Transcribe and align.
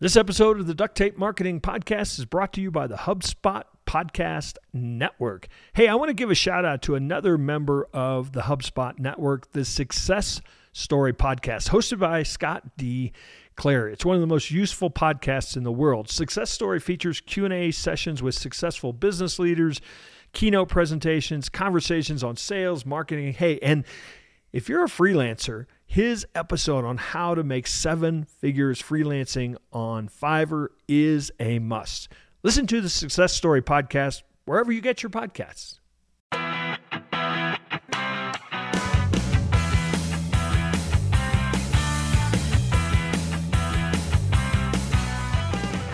This 0.00 0.16
episode 0.16 0.58
of 0.58 0.66
the 0.66 0.72
Duct 0.72 0.96
Tape 0.96 1.18
Marketing 1.18 1.60
Podcast 1.60 2.18
is 2.18 2.24
brought 2.24 2.54
to 2.54 2.62
you 2.62 2.70
by 2.70 2.86
the 2.86 2.96
HubSpot 2.96 3.64
Podcast 3.86 4.56
Network. 4.72 5.46
Hey, 5.74 5.88
I 5.88 5.94
want 5.94 6.08
to 6.08 6.14
give 6.14 6.30
a 6.30 6.34
shout 6.34 6.64
out 6.64 6.80
to 6.84 6.94
another 6.94 7.36
member 7.36 7.86
of 7.92 8.32
the 8.32 8.40
HubSpot 8.40 8.98
Network, 8.98 9.52
the 9.52 9.62
Success 9.62 10.40
Story 10.72 11.12
Podcast, 11.12 11.68
hosted 11.68 11.98
by 11.98 12.22
Scott 12.22 12.78
D. 12.78 13.12
Clary. 13.56 13.92
It's 13.92 14.06
one 14.06 14.16
of 14.16 14.22
the 14.22 14.26
most 14.26 14.50
useful 14.50 14.88
podcasts 14.90 15.54
in 15.54 15.64
the 15.64 15.70
world. 15.70 16.08
Success 16.08 16.48
Story 16.48 16.80
features 16.80 17.20
Q&A 17.20 17.70
sessions 17.70 18.22
with 18.22 18.34
successful 18.34 18.94
business 18.94 19.38
leaders, 19.38 19.82
keynote 20.32 20.70
presentations, 20.70 21.50
conversations 21.50 22.24
on 22.24 22.38
sales, 22.38 22.86
marketing. 22.86 23.34
Hey, 23.34 23.58
and 23.58 23.84
if 24.52 24.68
you're 24.68 24.84
a 24.84 24.88
freelancer, 24.88 25.66
his 25.86 26.26
episode 26.34 26.84
on 26.84 26.96
how 26.96 27.34
to 27.34 27.42
make 27.42 27.66
seven 27.66 28.24
figures 28.24 28.80
freelancing 28.80 29.56
on 29.72 30.08
Fiverr 30.08 30.68
is 30.88 31.30
a 31.40 31.58
must. 31.58 32.08
Listen 32.42 32.66
to 32.68 32.80
the 32.80 32.88
Success 32.88 33.32
Story 33.32 33.62
podcast 33.62 34.22
wherever 34.44 34.72
you 34.72 34.80
get 34.80 35.02
your 35.02 35.10
podcasts. 35.10 35.79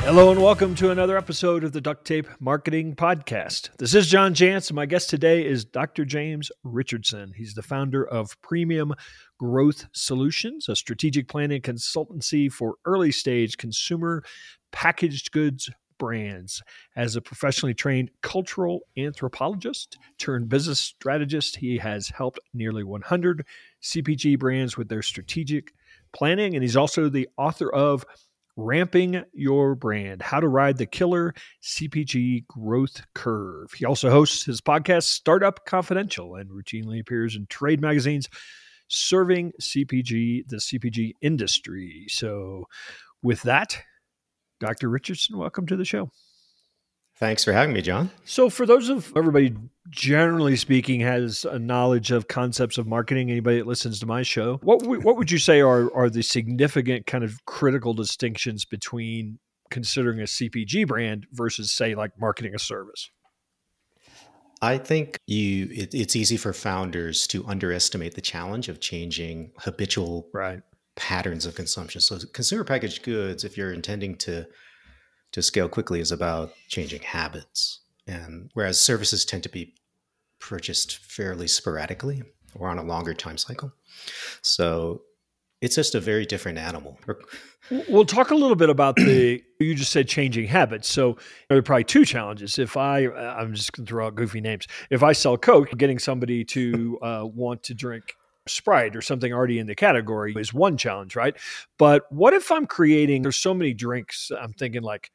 Hello 0.07 0.31
and 0.31 0.41
welcome 0.41 0.77
to 0.77 0.93
another 0.93 1.19
episode 1.19 1.65
of 1.65 1.73
the 1.73 1.81
Duct 1.81 2.05
Tape 2.05 2.29
Marketing 2.39 2.95
Podcast. 2.95 3.71
This 3.79 3.93
is 3.93 4.07
John 4.07 4.37
and 4.41 4.73
my 4.73 4.87
guest 4.87 5.11
today 5.11 5.45
is 5.45 5.65
Dr. 5.65 6.05
James 6.05 6.53
Richardson. 6.63 7.33
He's 7.37 7.55
the 7.55 7.63
founder 7.65 8.07
of 8.07 8.41
Premium 8.41 8.95
Growth 9.41 9.87
Solutions, 9.91 10.69
a 10.69 10.77
strategic 10.77 11.27
planning 11.27 11.61
consultancy 11.61 12.49
for 12.51 12.77
early 12.85 13.11
stage 13.11 13.57
consumer 13.57 14.23
packaged 14.71 15.33
goods 15.33 15.69
brands. 15.99 16.63
As 16.95 17.17
a 17.17 17.21
professionally 17.21 17.75
trained 17.75 18.13
cultural 18.23 18.83
anthropologist 18.97 19.99
turned 20.19 20.49
business 20.49 20.79
strategist, 20.79 21.57
he 21.57 21.79
has 21.79 22.11
helped 22.11 22.39
nearly 22.55 22.85
100 22.85 23.45
CPG 23.83 24.39
brands 24.39 24.77
with 24.77 24.89
their 24.89 25.03
strategic 25.03 25.73
planning, 26.13 26.55
and 26.55 26.63
he's 26.63 26.77
also 26.77 27.09
the 27.09 27.29
author 27.37 27.73
of 27.73 28.05
Ramping 28.57 29.23
Your 29.35 29.75
Brand 29.75 30.23
How 30.23 30.41
to 30.41 30.49
Ride 30.49 30.79
the 30.79 30.87
Killer 30.87 31.35
CPG 31.63 32.47
Growth 32.47 33.03
Curve. 33.15 33.73
He 33.73 33.85
also 33.85 34.11
hosts 34.11 34.45
his 34.45 34.61
podcast, 34.63 35.05
Startup 35.05 35.65
Confidential, 35.67 36.37
and 36.37 36.51
routinely 36.51 37.01
appears 37.01 37.37
in 37.37 37.47
trade 37.47 37.81
magazines 37.81 38.29
serving 38.89 39.53
CPG, 39.61 40.49
the 40.49 40.57
CPG 40.57 41.13
industry. 41.21 42.07
So, 42.09 42.65
with 43.23 43.43
that, 43.43 43.79
Dr. 44.61 44.89
Richardson, 44.89 45.37
welcome 45.37 45.67
to 45.67 45.77
the 45.77 45.85
show. 45.85 46.11
Thanks 47.19 47.45
for 47.45 47.53
having 47.53 47.73
me, 47.73 47.81
John. 47.81 48.11
So, 48.27 48.51
for 48.51 48.67
those 48.67 48.91
of 48.91 49.11
everybody, 49.17 49.55
generally 49.89 50.55
speaking, 50.55 51.01
has 51.01 51.47
a 51.47 51.59
knowledge 51.59 52.11
of 52.11 52.29
concepts 52.29 52.77
of 52.77 52.87
marketing, 52.87 53.31
anybody 53.31 53.57
that 53.57 53.67
listens 53.67 53.99
to 54.01 54.07
my 54.07 54.23
show, 54.23 54.59
what 54.63 54.81
w- 54.81 55.01
what 55.01 55.17
would 55.17 55.31
you 55.31 55.39
say 55.39 55.61
are 55.63 55.93
are 55.95 56.11
the 56.11 56.23
significant 56.23 57.07
kind 57.07 57.25
of 57.25 57.43
critical 57.47 57.95
distinctions 57.95 58.67
between 58.67 59.39
considering 59.71 60.21
a 60.21 60.25
CPG 60.25 60.87
brand 60.87 61.27
versus, 61.33 61.73
say, 61.73 61.95
like 61.95 62.11
marketing 62.21 62.55
a 62.55 62.59
service? 62.59 63.11
I 64.61 64.77
think 64.77 65.19
you 65.27 65.71
it, 65.73 65.95
it's 65.95 66.17
easy 66.17 66.37
for 66.37 66.53
founders 66.53 67.27
to 67.29 67.47
underestimate 67.47 68.15
the 68.15 68.21
challenge 68.21 68.69
of 68.69 68.81
changing 68.81 69.53
habitual 69.59 70.29
right. 70.35 70.61
patterns 70.97 71.47
of 71.47 71.55
consumption. 71.55 72.03
So, 72.03 72.19
consumer 72.35 72.65
packaged 72.65 73.05
goods, 73.05 73.43
if 73.43 73.57
you're 73.57 73.73
intending 73.73 74.17
to 74.19 74.47
to 75.37 75.43
scale 75.43 75.69
quickly 75.69 76.01
is 76.01 76.13
about 76.13 76.55
changing 76.67 77.03
habits. 77.03 77.81
And 78.07 78.51
whereas 78.55 78.81
services 78.81 79.23
tend 79.23 79.43
to 79.43 79.51
be 79.51 79.75
purchased 80.41 80.97
fairly 80.97 81.47
sporadically 81.47 82.23
or 82.55 82.71
on 82.71 82.79
a 82.79 82.83
longer 82.83 83.13
time 83.13 83.37
cycle. 83.37 83.71
So 84.41 85.03
it's 85.61 85.75
just 85.75 85.95
a 85.95 86.01
very 86.01 86.25
different 86.25 86.57
animal. 86.57 86.99
We'll 87.87 88.07
talk 88.07 88.31
a 88.31 88.35
little 88.35 88.57
bit 88.57 88.71
about 88.71 88.97
the 88.97 89.43
you 89.61 89.75
just 89.75 89.93
said 89.93 90.09
changing 90.09 90.47
habits. 90.47 90.89
So 90.89 91.19
there 91.51 91.59
are 91.59 91.63
probably 91.63 91.85
two 91.85 92.07
challenges. 92.07 92.59
If 92.59 92.79
I 92.79 93.07
I'm 93.07 93.53
just 93.53 93.73
going 93.73 93.85
to 93.85 93.91
throw 93.91 94.07
out 94.07 94.15
goofy 94.15 94.41
names. 94.41 94.67
If 94.89 95.03
I 95.03 95.13
sell 95.13 95.37
Coke, 95.37 95.77
getting 95.77 95.99
somebody 95.99 96.47
to 96.47 96.99
uh, 97.03 97.27
want 97.27 97.63
to 97.65 97.75
drink 97.75 98.15
Sprite 98.49 98.97
or 98.97 99.03
something 99.03 99.35
already 99.35 99.59
in 99.59 99.67
the 99.67 99.75
category 99.75 100.33
is 100.35 100.55
one 100.55 100.79
challenge, 100.79 101.15
right? 101.15 101.37
But 101.77 102.11
what 102.11 102.33
if 102.33 102.51
I'm 102.51 102.65
creating, 102.65 103.21
there's 103.21 103.37
so 103.37 103.53
many 103.53 103.75
drinks, 103.75 104.31
I'm 104.31 104.55
thinking 104.55 104.83
like 104.83 105.11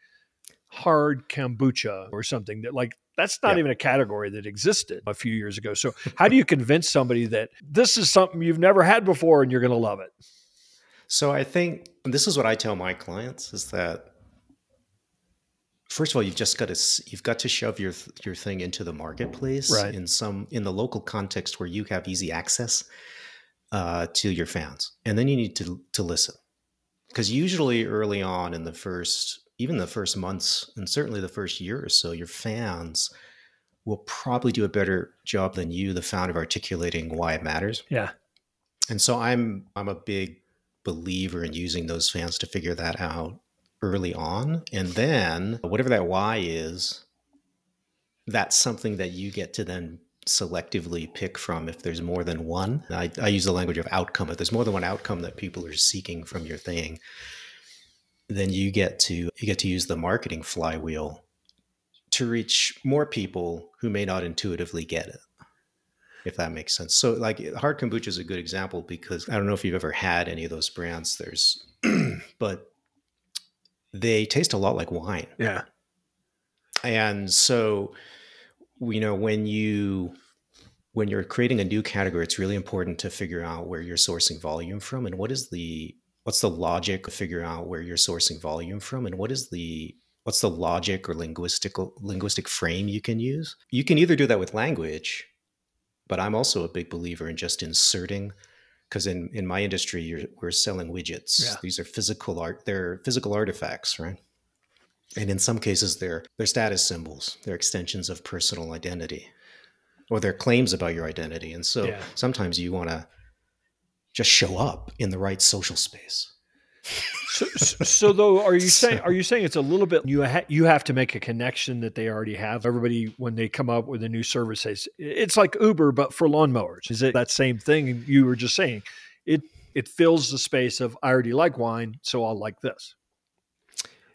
hard 0.71 1.27
kombucha 1.29 2.07
or 2.11 2.23
something 2.23 2.61
that 2.61 2.73
like, 2.73 2.97
that's 3.17 3.39
not 3.43 3.53
yeah. 3.53 3.59
even 3.59 3.71
a 3.71 3.75
category 3.75 4.29
that 4.31 4.45
existed 4.45 5.03
a 5.05 5.13
few 5.13 5.33
years 5.33 5.57
ago. 5.57 5.73
So, 5.73 5.93
how 6.15 6.27
do 6.27 6.35
you 6.35 6.45
convince 6.45 6.89
somebody 6.89 7.25
that 7.27 7.49
this 7.61 7.97
is 7.97 8.09
something 8.09 8.41
you've 8.41 8.59
never 8.59 8.83
had 8.83 9.05
before 9.05 9.43
and 9.43 9.51
you're 9.51 9.61
going 9.61 9.71
to 9.71 9.77
love 9.77 9.99
it? 9.99 10.11
So, 11.07 11.31
I 11.31 11.43
think 11.43 11.89
this 12.05 12.27
is 12.27 12.37
what 12.37 12.45
I 12.45 12.55
tell 12.55 12.75
my 12.75 12.93
clients 12.93 13.53
is 13.53 13.69
that 13.71 14.11
first 15.89 16.13
of 16.13 16.15
all 16.15 16.23
you've 16.23 16.35
just 16.35 16.57
got 16.57 16.69
to 16.69 17.03
you've 17.07 17.23
got 17.23 17.37
to 17.39 17.49
shove 17.49 17.79
your 17.79 17.93
your 18.23 18.33
thing 18.33 18.61
into 18.61 18.83
the 18.85 18.93
marketplace 18.93 19.69
right. 19.71 19.93
in 19.93 20.07
some 20.07 20.47
in 20.51 20.63
the 20.63 20.71
local 20.71 21.01
context 21.01 21.59
where 21.59 21.67
you 21.67 21.83
have 21.83 22.07
easy 22.07 22.31
access 22.31 22.85
uh, 23.73 24.07
to 24.13 24.29
your 24.29 24.45
fans, 24.45 24.93
and 25.05 25.17
then 25.17 25.27
you 25.27 25.35
need 25.35 25.55
to 25.57 25.81
to 25.91 26.01
listen 26.01 26.35
because 27.09 27.29
usually 27.29 27.85
early 27.85 28.21
on 28.21 28.53
in 28.53 28.63
the 28.63 28.73
first 28.73 29.41
even 29.61 29.77
the 29.77 29.87
first 29.87 30.17
months 30.17 30.71
and 30.75 30.89
certainly 30.89 31.21
the 31.21 31.27
first 31.27 31.61
year 31.61 31.83
or 31.83 31.89
so, 31.89 32.11
your 32.11 32.27
fans 32.27 33.09
will 33.85 33.97
probably 33.97 34.51
do 34.51 34.65
a 34.65 34.69
better 34.69 35.13
job 35.25 35.55
than 35.55 35.71
you, 35.71 35.93
the 35.93 36.01
founder, 36.01 36.31
of 36.31 36.37
articulating 36.37 37.15
why 37.15 37.33
it 37.33 37.43
matters. 37.43 37.83
Yeah, 37.89 38.11
and 38.89 39.01
so 39.01 39.19
I'm 39.19 39.67
I'm 39.75 39.87
a 39.87 39.95
big 39.95 40.41
believer 40.83 41.43
in 41.43 41.53
using 41.53 41.87
those 41.87 42.09
fans 42.09 42.37
to 42.39 42.47
figure 42.47 42.75
that 42.75 42.99
out 42.99 43.39
early 43.81 44.13
on, 44.13 44.63
and 44.71 44.89
then 44.89 45.59
whatever 45.61 45.89
that 45.89 46.07
why 46.07 46.37
is, 46.37 47.05
that's 48.27 48.55
something 48.55 48.97
that 48.97 49.11
you 49.11 49.31
get 49.31 49.53
to 49.55 49.63
then 49.63 49.99
selectively 50.27 51.11
pick 51.11 51.37
from 51.37 51.67
if 51.67 51.81
there's 51.81 52.01
more 52.01 52.23
than 52.23 52.45
one. 52.45 52.83
I, 52.89 53.11
I, 53.19 53.29
use 53.29 53.45
the 53.45 53.51
language 53.51 53.79
of 53.79 53.87
outcome. 53.89 54.29
If 54.29 54.37
there's 54.37 54.51
more 54.51 54.63
than 54.63 54.73
one 54.73 54.83
outcome 54.83 55.21
that 55.21 55.35
people 55.35 55.65
are 55.65 55.73
seeking 55.73 56.23
from 56.23 56.45
your 56.45 56.57
thing, 56.57 56.99
then 58.35 58.51
you 58.51 58.71
get 58.71 58.99
to 58.99 59.13
you 59.13 59.45
get 59.45 59.59
to 59.59 59.67
use 59.67 59.87
the 59.87 59.95
marketing 59.95 60.41
flywheel 60.41 61.23
to 62.11 62.29
reach 62.29 62.79
more 62.83 63.05
people 63.05 63.69
who 63.79 63.89
may 63.89 64.05
not 64.05 64.23
intuitively 64.23 64.85
get 64.85 65.07
it. 65.07 65.19
If 66.23 66.35
that 66.37 66.51
makes 66.51 66.77
sense. 66.77 66.93
So 66.93 67.13
like 67.13 67.53
hard 67.55 67.79
kombucha 67.79 68.07
is 68.07 68.19
a 68.19 68.23
good 68.23 68.37
example 68.37 68.83
because 68.83 69.27
I 69.27 69.33
don't 69.33 69.47
know 69.47 69.53
if 69.53 69.65
you've 69.65 69.75
ever 69.75 69.91
had 69.91 70.29
any 70.29 70.43
of 70.43 70.51
those 70.51 70.69
brands. 70.69 71.17
There's 71.17 71.65
but 72.39 72.71
they 73.93 74.25
taste 74.25 74.53
a 74.53 74.57
lot 74.57 74.75
like 74.75 74.91
wine. 74.91 75.27
Yeah. 75.39 75.63
And 76.83 77.31
so 77.31 77.93
you 78.79 78.99
know 78.99 79.15
when 79.15 79.45
you 79.45 80.13
when 80.93 81.07
you're 81.07 81.23
creating 81.23 81.59
a 81.59 81.65
new 81.65 81.81
category 81.81 82.23
it's 82.23 82.39
really 82.39 82.55
important 82.55 82.99
to 82.99 83.09
figure 83.09 83.43
out 83.43 83.67
where 83.67 83.81
you're 83.81 83.97
sourcing 83.97 84.41
volume 84.41 84.79
from 84.79 85.05
and 85.05 85.17
what 85.17 85.31
is 85.31 85.49
the 85.49 85.95
what's 86.23 86.41
the 86.41 86.49
logic 86.49 87.07
of 87.07 87.13
figuring 87.13 87.45
out 87.45 87.67
where 87.67 87.81
you're 87.81 87.97
sourcing 87.97 88.41
volume 88.41 88.79
from 88.79 89.05
and 89.05 89.17
what 89.17 89.31
is 89.31 89.49
the 89.49 89.95
what's 90.23 90.41
the 90.41 90.49
logic 90.49 91.09
or 91.09 91.15
linguistic 91.15 91.77
linguistic 91.99 92.47
frame 92.47 92.87
you 92.87 93.01
can 93.01 93.19
use 93.19 93.55
you 93.69 93.83
can 93.83 93.97
either 93.97 94.15
do 94.15 94.27
that 94.27 94.39
with 94.39 94.53
language 94.53 95.27
but 96.07 96.19
i'm 96.19 96.35
also 96.35 96.63
a 96.63 96.69
big 96.69 96.89
believer 96.89 97.27
in 97.27 97.35
just 97.35 97.63
inserting 97.63 98.31
because 98.89 99.07
in 99.07 99.29
in 99.33 99.47
my 99.47 99.63
industry 99.63 100.27
we're 100.41 100.51
selling 100.51 100.91
widgets 100.91 101.43
yeah. 101.43 101.55
these 101.61 101.79
are 101.79 101.83
physical 101.85 102.39
art 102.39 102.63
they're 102.65 103.01
physical 103.03 103.33
artifacts 103.33 103.99
right 103.99 104.17
and 105.17 105.29
in 105.29 105.39
some 105.39 105.59
cases 105.59 105.97
they're 105.97 106.23
they're 106.37 106.45
status 106.45 106.85
symbols 106.85 107.37
they're 107.43 107.55
extensions 107.55 108.09
of 108.09 108.23
personal 108.23 108.73
identity 108.73 109.27
or 110.09 110.19
they're 110.19 110.33
claims 110.33 110.73
about 110.73 110.93
your 110.93 111.05
identity 111.05 111.53
and 111.53 111.65
so 111.65 111.85
yeah. 111.85 112.01
sometimes 112.15 112.59
you 112.59 112.71
want 112.71 112.89
to 112.89 113.07
just 114.13 114.29
show 114.29 114.57
up 114.57 114.91
in 114.99 115.09
the 115.09 115.17
right 115.17 115.41
social 115.41 115.75
space 115.75 116.31
so, 116.83 117.45
so 117.55 118.13
though 118.13 118.43
are 118.43 118.53
you 118.53 118.59
saying 118.69 118.99
are 119.01 119.11
you 119.11 119.23
saying 119.23 119.45
it's 119.45 119.55
a 119.55 119.61
little 119.61 119.85
bit 119.85 120.07
you 120.07 120.23
ha- 120.25 120.45
you 120.47 120.65
have 120.65 120.83
to 120.83 120.93
make 120.93 121.15
a 121.15 121.19
connection 121.19 121.79
that 121.81 121.95
they 121.95 122.09
already 122.09 122.35
have 122.35 122.65
everybody 122.65 123.13
when 123.17 123.35
they 123.35 123.47
come 123.47 123.69
up 123.69 123.87
with 123.87 124.03
a 124.03 124.09
new 124.09 124.23
service 124.23 124.61
says 124.61 124.87
it's 124.97 125.37
like 125.37 125.55
uber 125.61 125.91
but 125.91 126.13
for 126.13 126.27
lawnmowers 126.27 126.89
is 126.89 127.01
it 127.01 127.13
that 127.13 127.29
same 127.29 127.57
thing 127.57 128.03
you 128.07 128.25
were 128.25 128.35
just 128.35 128.55
saying 128.55 128.81
it 129.25 129.41
it 129.75 129.87
fills 129.87 130.31
the 130.31 130.37
space 130.37 130.81
of 130.81 130.97
i 131.03 131.09
already 131.09 131.33
like 131.33 131.57
wine 131.57 131.97
so 132.01 132.25
i'll 132.25 132.37
like 132.37 132.59
this 132.61 132.95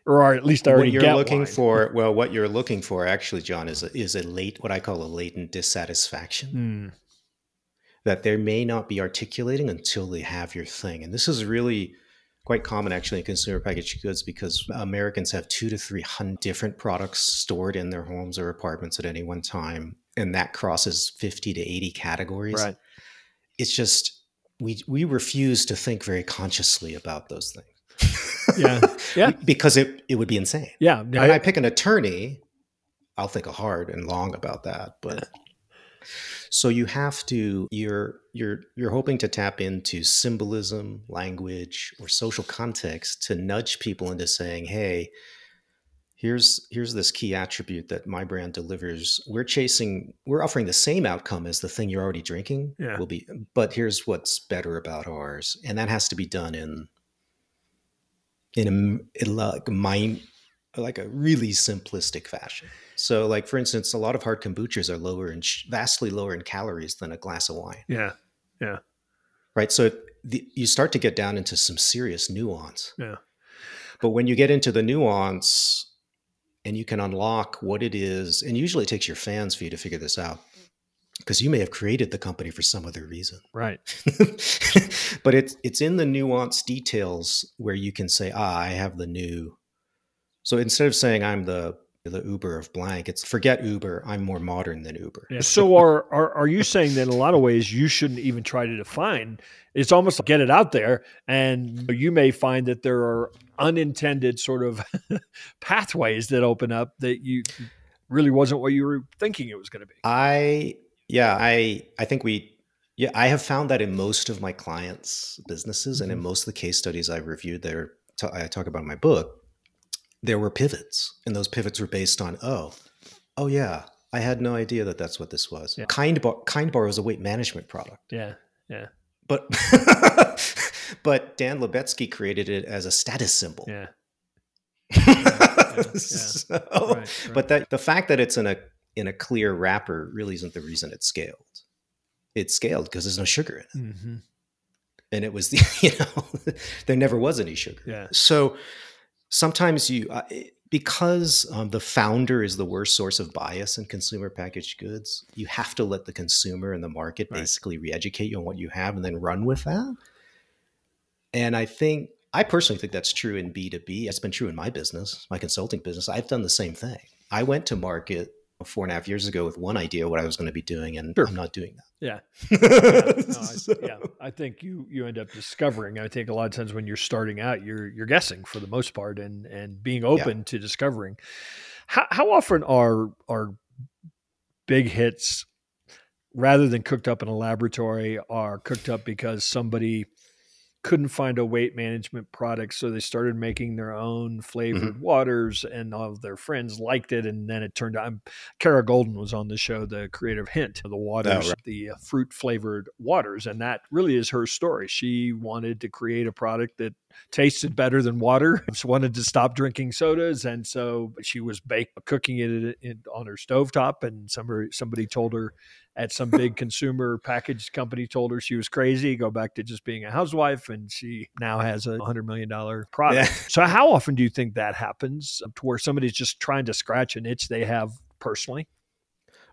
or 0.06 0.34
at 0.34 0.44
least 0.44 0.69
I 0.69 0.72
already 0.72 0.96
what 0.96 1.02
you're 1.02 1.14
looking 1.16 1.38
wine. 1.38 1.46
for. 1.46 1.90
Well, 1.94 2.14
what 2.14 2.32
you're 2.32 2.48
looking 2.48 2.81
for, 2.81 3.06
actually, 3.06 3.43
John, 3.43 3.69
is 3.69 3.82
a, 3.82 3.96
is 3.96 4.14
a 4.14 4.22
late 4.22 4.62
what 4.62 4.70
I 4.70 4.78
call 4.78 5.02
a 5.02 5.04
latent 5.04 5.50
dissatisfaction 5.50 6.93
mm. 6.93 7.06
That 8.06 8.23
they 8.23 8.37
may 8.37 8.64
not 8.64 8.88
be 8.88 9.00
articulating 9.00 9.69
until 9.69 10.06
they 10.06 10.20
have 10.20 10.55
your 10.55 10.64
thing, 10.64 11.03
and 11.03 11.12
this 11.12 11.29
is 11.29 11.44
really 11.44 11.93
quite 12.44 12.62
common 12.62 12.93
actually 12.93 13.19
in 13.19 13.26
consumer 13.26 13.58
packaged 13.58 14.00
goods 14.00 14.23
because 14.23 14.64
Americans 14.73 15.32
have 15.32 15.49
two 15.49 15.69
to 15.69 15.76
three 15.76 16.03
hundred 16.03 16.38
different 16.38 16.79
products 16.79 17.19
stored 17.19 17.75
in 17.75 17.91
their 17.91 18.05
homes 18.05 18.38
or 18.38 18.49
apartments 18.49 19.00
at 19.00 19.05
any 19.05 19.25
one 19.25 19.43
time, 19.43 19.97
and 20.17 20.35
that 20.35 20.53
crosses 20.53 21.11
fifty 21.19 21.53
to 21.53 21.61
eighty 21.61 21.91
categories. 21.91 22.55
Right. 22.55 22.76
It's 23.58 23.75
just 23.75 24.23
we 24.61 24.81
we 24.87 25.03
refuse 25.05 25.67
to 25.67 25.75
think 25.76 26.05
very 26.05 26.23
consciously 26.23 26.94
about 26.94 27.29
those 27.29 27.53
things. 27.53 27.67
Yeah. 28.56 28.81
Yeah. 29.17 29.31
because 29.44 29.76
it 29.76 30.03
it 30.08 30.14
would 30.14 30.29
be 30.29 30.37
insane. 30.37 30.70
Yeah. 30.79 31.03
I, 31.14 31.32
I 31.32 31.38
pick 31.41 31.56
an 31.56 31.64
attorney, 31.64 32.41
I'll 33.19 33.26
think 33.29 33.47
hard 33.47 33.91
and 33.91 34.06
long 34.06 34.35
about 34.35 34.62
that, 34.62 34.99
but. 35.03 35.29
So 36.50 36.69
you 36.69 36.87
have 36.87 37.25
to 37.26 37.69
you're 37.70 38.20
you're 38.32 38.60
you're 38.76 38.90
hoping 38.90 39.19
to 39.19 39.28
tap 39.28 39.60
into 39.60 40.02
symbolism, 40.04 41.02
language, 41.08 41.94
or 42.00 42.08
social 42.08 42.44
context 42.44 43.22
to 43.25 43.34
nudge 43.34 43.78
people 43.78 44.10
into 44.10 44.26
saying, 44.26 44.66
"Hey, 44.66 45.10
here's 46.16 46.66
here's 46.70 46.94
this 46.94 47.10
key 47.10 47.34
attribute 47.34 47.88
that 47.88 48.06
my 48.06 48.25
brand 48.25 48.52
delivers. 48.54 49.20
We're 49.26 49.44
chasing 49.44 50.14
we're 50.26 50.43
offering 50.43 50.66
the 50.66 50.72
same 50.72 51.06
outcome 51.06 51.46
as 51.46 51.60
the 51.60 51.69
thing 51.69 51.88
you're 51.88 52.02
already 52.02 52.22
drinking. 52.22 52.75
Yeah. 52.78 52.98
Will 52.98 53.06
be 53.06 53.26
but 53.54 53.72
here's 53.72 54.06
what's 54.06 54.38
better 54.38 54.76
about 54.76 55.06
ours." 55.06 55.56
And 55.64 55.78
that 55.78 55.88
has 55.88 56.08
to 56.08 56.16
be 56.16 56.26
done 56.26 56.54
in 56.54 56.88
in 58.56 58.69
a 58.69 59.25
in 59.25 59.37
like 59.37 59.69
mind 59.69 60.22
like 60.78 60.99
a 60.99 61.08
really 61.08 61.50
simplistic 61.50 62.26
fashion. 62.26 62.69
So, 62.96 63.26
like 63.26 63.46
for 63.46 63.58
instance, 63.58 63.93
a 63.93 63.99
lot 63.99 64.14
of 64.14 64.23
hard 64.23 64.43
kombuchas 64.43 64.88
are 64.90 64.96
lower 64.96 65.31
in 65.31 65.43
vastly 65.69 66.11
lower 66.11 66.34
in 66.34 66.43
calories 66.43 66.96
than 66.96 67.12
a 67.12 67.17
glass 67.17 67.49
of 67.49 67.56
wine. 67.56 67.84
Yeah, 67.88 68.12
yeah. 68.61 68.78
Right. 69.55 69.73
So 69.73 69.90
the, 70.25 70.46
you 70.55 70.67
start 70.67 70.93
to 70.93 70.99
get 70.99 71.17
down 71.17 71.37
into 71.37 71.56
some 71.56 71.78
serious 71.78 72.31
nuance. 72.31 72.93
Yeah. 72.99 73.17
But 74.00 74.11
when 74.11 74.26
you 74.26 74.34
get 74.34 74.50
into 74.50 74.73
the 74.73 74.82
nuance, 74.82 75.87
and 76.67 76.76
you 76.76 76.84
can 76.84 76.99
unlock 76.99 77.62
what 77.62 77.81
it 77.81 77.94
is, 77.94 78.43
and 78.43 78.58
usually 78.58 78.82
it 78.82 78.88
takes 78.88 79.06
your 79.06 79.14
fans 79.14 79.55
for 79.55 79.62
you 79.62 79.70
to 79.70 79.76
figure 79.76 79.99
this 79.99 80.19
out, 80.19 80.40
because 81.19 81.40
you 81.40 81.49
may 81.49 81.61
have 81.61 81.70
created 81.70 82.11
the 82.11 82.19
company 82.19 82.50
for 82.50 82.62
some 82.62 82.84
other 82.84 83.06
reason. 83.06 83.38
Right. 83.55 83.79
but 85.22 85.34
it's 85.34 85.56
it's 85.62 85.81
in 85.81 85.96
the 85.96 86.05
nuanced 86.05 86.64
details 86.64 87.52
where 87.56 87.75
you 87.75 87.93
can 87.93 88.08
say, 88.08 88.32
ah, 88.34 88.58
I 88.58 88.69
have 88.69 88.99
the 88.99 89.06
new. 89.06 89.56
So 90.46 90.58
instead 90.58 90.87
of 90.87 90.94
saying 90.94 91.25
I'm 91.25 91.44
the 91.44 91.76
the 92.10 92.22
Uber 92.22 92.56
of 92.56 92.72
blank. 92.72 93.08
It's 93.08 93.25
forget 93.25 93.64
Uber. 93.64 94.04
I'm 94.06 94.22
more 94.22 94.38
modern 94.38 94.82
than 94.82 94.94
Uber. 94.94 95.26
Yeah. 95.28 95.40
So 95.40 95.76
are, 95.76 96.06
are 96.14 96.32
are 96.34 96.46
you 96.46 96.62
saying 96.62 96.94
that 96.94 97.02
in 97.02 97.08
a 97.08 97.16
lot 97.16 97.34
of 97.34 97.40
ways 97.40 97.72
you 97.72 97.88
shouldn't 97.88 98.20
even 98.20 98.44
try 98.44 98.64
to 98.64 98.76
define? 98.76 99.40
It's 99.75 99.90
almost 99.90 100.20
like 100.20 100.26
get 100.26 100.40
it 100.40 100.48
out 100.48 100.70
there, 100.70 101.02
and 101.26 101.90
you 101.90 102.12
may 102.12 102.31
find 102.31 102.66
that 102.66 102.84
there 102.84 103.00
are 103.00 103.32
unintended 103.58 104.38
sort 104.38 104.62
of 104.62 104.84
pathways 105.60 106.28
that 106.28 106.44
open 106.44 106.70
up 106.70 106.94
that 107.00 107.25
you 107.25 107.43
really 108.08 108.31
wasn't 108.31 108.60
what 108.60 108.72
you 108.72 108.87
were 108.87 109.00
thinking 109.19 109.48
it 109.48 109.58
was 109.58 109.69
going 109.69 109.81
to 109.81 109.87
be. 109.87 109.94
I 110.04 110.76
yeah 111.08 111.37
I 111.38 111.87
I 111.98 112.04
think 112.04 112.22
we. 112.22 112.52
Yeah, 112.98 113.10
I 113.14 113.26
have 113.26 113.43
found 113.43 113.69
that 113.70 113.82
in 113.82 113.94
most 113.94 114.31
of 114.31 114.40
my 114.40 114.52
clients' 114.52 115.38
businesses 115.48 116.00
and 116.00 116.12
in 116.12 116.19
mm-hmm. 116.19 116.28
most 116.28 116.43
of 116.43 116.46
the 116.46 116.58
case 116.58 116.78
studies 116.78 117.10
I've 117.10 117.26
reviewed 117.26 117.60
there, 117.60 117.90
I 118.32 118.46
talk 118.46 118.69
about 118.69 118.82
in 118.82 118.88
my 118.88 118.94
book, 118.94 119.45
there 120.26 120.38
were 120.38 120.50
pivots 120.50 121.19
and 121.26 121.34
those 121.34 121.49
pivots 121.49 121.81
were 121.81 121.87
based 121.87 122.20
on 122.20 122.37
oh 122.43 122.73
oh 123.37 123.46
yeah 123.46 123.84
i 124.12 124.19
had 124.20 124.40
no 124.40 124.55
idea 124.55 124.84
that 124.84 124.99
that's 124.99 125.19
what 125.20 125.31
this 125.31 125.50
was. 125.50 125.75
Yeah. 125.78 125.84
kind 125.88 126.20
bar 126.20 126.37
kind 126.46 126.70
bar 126.73 126.84
was 126.87 126.99
a 126.99 127.02
weight 127.02 127.20
management 127.20 127.69
product. 127.69 127.99
Yeah, 128.11 128.34
yeah, 128.69 128.87
but 129.28 129.46
but 131.02 131.37
dan 131.37 131.61
Lubetzky 131.61 132.11
created 132.11 132.49
it 132.49 132.64
as 132.64 132.87
a 132.87 132.90
status 132.90 133.32
symbol. 133.34 133.67
Yeah. 133.76 133.87
So- 135.94 136.55
Right, 136.70 136.96
right. 136.96 137.31
but 137.34 137.49
that 137.49 137.70
the 137.70 137.79
fact 137.79 138.08
that 138.08 138.20
it's 138.20 138.37
in 138.37 138.46
a 138.46 138.56
in 138.94 139.06
a 139.08 139.12
clear 139.12 139.52
wrapper 139.52 140.11
really 140.14 140.34
isn't 140.34 140.55
the 140.55 140.61
reason 140.61 140.93
it 140.93 141.02
scaled. 141.05 141.34
It 142.34 142.50
scaled 142.50 142.87
because 142.87 143.05
there's 143.05 143.19
no 143.19 143.25
sugar 143.25 143.64
in 143.75 143.90
it. 143.90 143.96
Hmm 143.99 144.17
and 145.12 145.25
it 145.25 145.32
was 145.32 145.50
the 145.50 145.58
you 145.82 145.93
know 146.00 146.25
there 146.87 146.96
never 146.96 147.17
was 147.19 147.38
any 147.40 147.55
sugar. 147.55 147.82
Yeah. 147.87 148.06
so 148.12 148.56
sometimes 149.28 149.90
you 149.90 150.08
uh, 150.11 150.23
because 150.70 151.46
um, 151.52 151.70
the 151.70 151.81
founder 151.81 152.43
is 152.43 152.56
the 152.56 152.64
worst 152.64 152.96
source 152.96 153.20
of 153.20 153.32
bias 153.32 153.78
in 153.78 153.84
consumer 153.84 154.28
packaged 154.31 154.78
goods 154.78 155.25
you 155.34 155.46
have 155.46 155.75
to 155.75 155.84
let 155.84 156.05
the 156.05 156.12
consumer 156.12 156.73
and 156.73 156.82
the 156.82 156.88
market 156.88 157.28
Right. 157.31 157.40
basically 157.40 157.78
re-educate 157.78 158.31
you 158.31 158.38
on 158.38 158.44
what 158.44 158.58
you 158.58 158.69
have 158.70 158.96
and 158.96 159.05
then 159.05 159.17
run 159.20 159.44
with 159.44 159.64
that. 159.64 159.96
And 161.32 161.56
i 161.56 161.64
think 161.67 162.11
i 162.32 162.43
personally 162.43 162.78
think 162.81 162.93
that's 162.93 163.12
true 163.12 163.37
in 163.37 163.52
b2b 163.52 164.06
it's 164.08 164.19
been 164.19 164.31
true 164.31 164.49
in 164.49 164.55
my 164.55 164.70
business 164.70 165.26
my 165.31 165.38
consulting 165.38 165.81
business. 165.81 166.08
I've 166.08 166.29
done 166.29 166.43
the 166.43 166.50
same 166.50 166.75
thing. 166.75 166.99
I 167.31 167.43
went 167.43 167.67
to 167.67 167.76
market 167.76 168.32
four 168.64 168.85
and 168.85 168.91
a 168.91 168.94
half 168.94 169.06
years 169.06 169.29
ago 169.29 169.44
with 169.44 169.58
one 169.58 169.76
idea 169.76 170.08
what 170.08 170.19
i 170.19 170.25
was 170.25 170.37
going 170.37 170.47
to 170.47 170.53
be 170.53 170.62
doing 170.62 170.97
and 170.97 171.14
Sure. 171.17 171.26
i'm 171.29 171.35
not 171.35 171.53
doing 171.53 171.76
Yeah. 172.00 172.20
that 172.50 173.76
No, 173.79 173.85
I, 173.85 173.87
yeah, 173.87 174.06
I 174.20 174.31
think 174.31 174.62
you 174.62 174.87
you 174.91 175.06
end 175.06 175.19
up 175.19 175.31
discovering. 175.31 175.99
I 175.99 176.08
think 176.08 176.29
a 176.31 176.35
lot 176.35 176.47
of 176.47 176.53
times 176.53 176.73
when 176.75 176.87
you're 176.87 176.97
starting 176.97 177.38
out, 177.41 177.62
you're 177.64 177.88
you're 177.88 178.06
guessing 178.06 178.44
for 178.44 178.61
the 178.61 178.67
most 178.67 178.93
part, 178.94 179.19
and 179.19 179.47
and 179.47 179.82
being 179.82 180.05
open 180.05 180.44
to 180.44 180.58
discovering. 180.58 181.17
How 181.87 182.06
how 182.11 182.31
often 182.32 182.62
are 182.64 183.11
are 183.29 183.55
big 184.67 184.88
hits 184.88 185.44
rather 186.35 186.69
than 186.69 186.82
cooked 186.82 187.08
up 187.08 187.23
in 187.23 187.29
a 187.29 187.37
laboratory 187.37 188.19
are 188.29 188.58
cooked 188.58 188.88
up 188.88 189.05
because 189.05 189.44
somebody 189.44 190.05
couldn't 190.87 191.09
find 191.09 191.37
a 191.37 191.44
weight 191.44 191.75
management 191.75 192.31
product 192.31 192.73
so 192.73 192.88
they 192.88 193.00
started 193.00 193.35
making 193.35 193.75
their 193.75 193.93
own 193.93 194.41
flavored 194.41 195.00
waters 195.00 195.65
and 195.65 195.93
all 195.93 196.12
of 196.12 196.23
their 196.23 196.37
friends 196.37 196.79
liked 196.79 197.11
it 197.11 197.27
and 197.27 197.50
then 197.50 197.61
it 197.61 197.75
turned 197.75 197.97
out 197.97 198.06
I'm, 198.06 198.21
Kara 198.61 198.87
Goldin 198.87 199.15
was 199.15 199.35
on 199.35 199.49
the 199.49 199.56
show 199.56 199.85
the 199.85 200.09
creative 200.12 200.49
hint 200.49 200.83
of 200.85 200.93
the 200.93 200.97
waters 200.97 201.49
right. 201.49 201.65
the 201.65 201.91
uh, 201.91 201.94
fruit 201.97 202.33
flavored 202.33 202.88
waters 203.00 203.49
and 203.49 203.61
that 203.62 203.81
really 203.91 204.15
is 204.15 204.31
her 204.31 204.47
story 204.47 204.87
she 204.87 205.33
wanted 205.33 205.81
to 205.81 205.88
create 205.88 206.29
a 206.29 206.33
product 206.33 206.79
that 206.79 206.94
tasted 207.31 207.75
better 207.75 208.03
than 208.03 208.19
water 208.19 208.65
she 208.75 208.87
wanted 208.87 209.15
to 209.15 209.23
stop 209.23 209.55
drinking 209.55 209.93
sodas 209.93 210.45
and 210.45 210.67
so 210.67 211.13
she 211.23 211.41
was 211.41 211.61
bake 211.61 211.89
cooking 212.05 212.39
it 212.39 212.51
in, 212.51 212.75
in, 212.83 213.03
on 213.15 213.27
her 213.27 213.37
stovetop 213.37 214.03
and 214.03 214.31
somebody 214.31 214.69
somebody 214.71 215.07
told 215.07 215.33
her 215.33 215.53
at 215.97 216.13
some 216.13 216.31
big 216.31 216.57
consumer 216.57 217.19
package 217.19 217.73
company 217.73 218.07
told 218.07 218.31
her 218.31 218.41
she 218.41 218.55
was 218.55 218.69
crazy, 218.69 219.17
go 219.17 219.31
back 219.31 219.55
to 219.55 219.63
just 219.63 219.85
being 219.85 220.05
a 220.05 220.11
housewife, 220.11 220.69
and 220.69 220.93
she 220.93 221.29
now 221.41 221.59
has 221.59 221.87
a 221.87 221.99
hundred 221.99 222.27
million 222.27 222.49
dollar 222.49 222.87
product. 222.93 223.29
Yeah. 223.29 223.35
So 223.49 223.63
how 223.63 223.91
often 223.91 224.15
do 224.15 224.23
you 224.23 224.29
think 224.29 224.55
that 224.55 224.75
happens 224.75 225.41
uh, 225.43 225.49
to 225.55 225.67
where 225.67 225.79
somebody's 225.79 226.13
just 226.13 226.41
trying 226.41 226.67
to 226.67 226.75
scratch 226.75 227.17
an 227.17 227.25
itch 227.25 227.49
they 227.49 227.65
have 227.65 227.93
personally? 228.19 228.69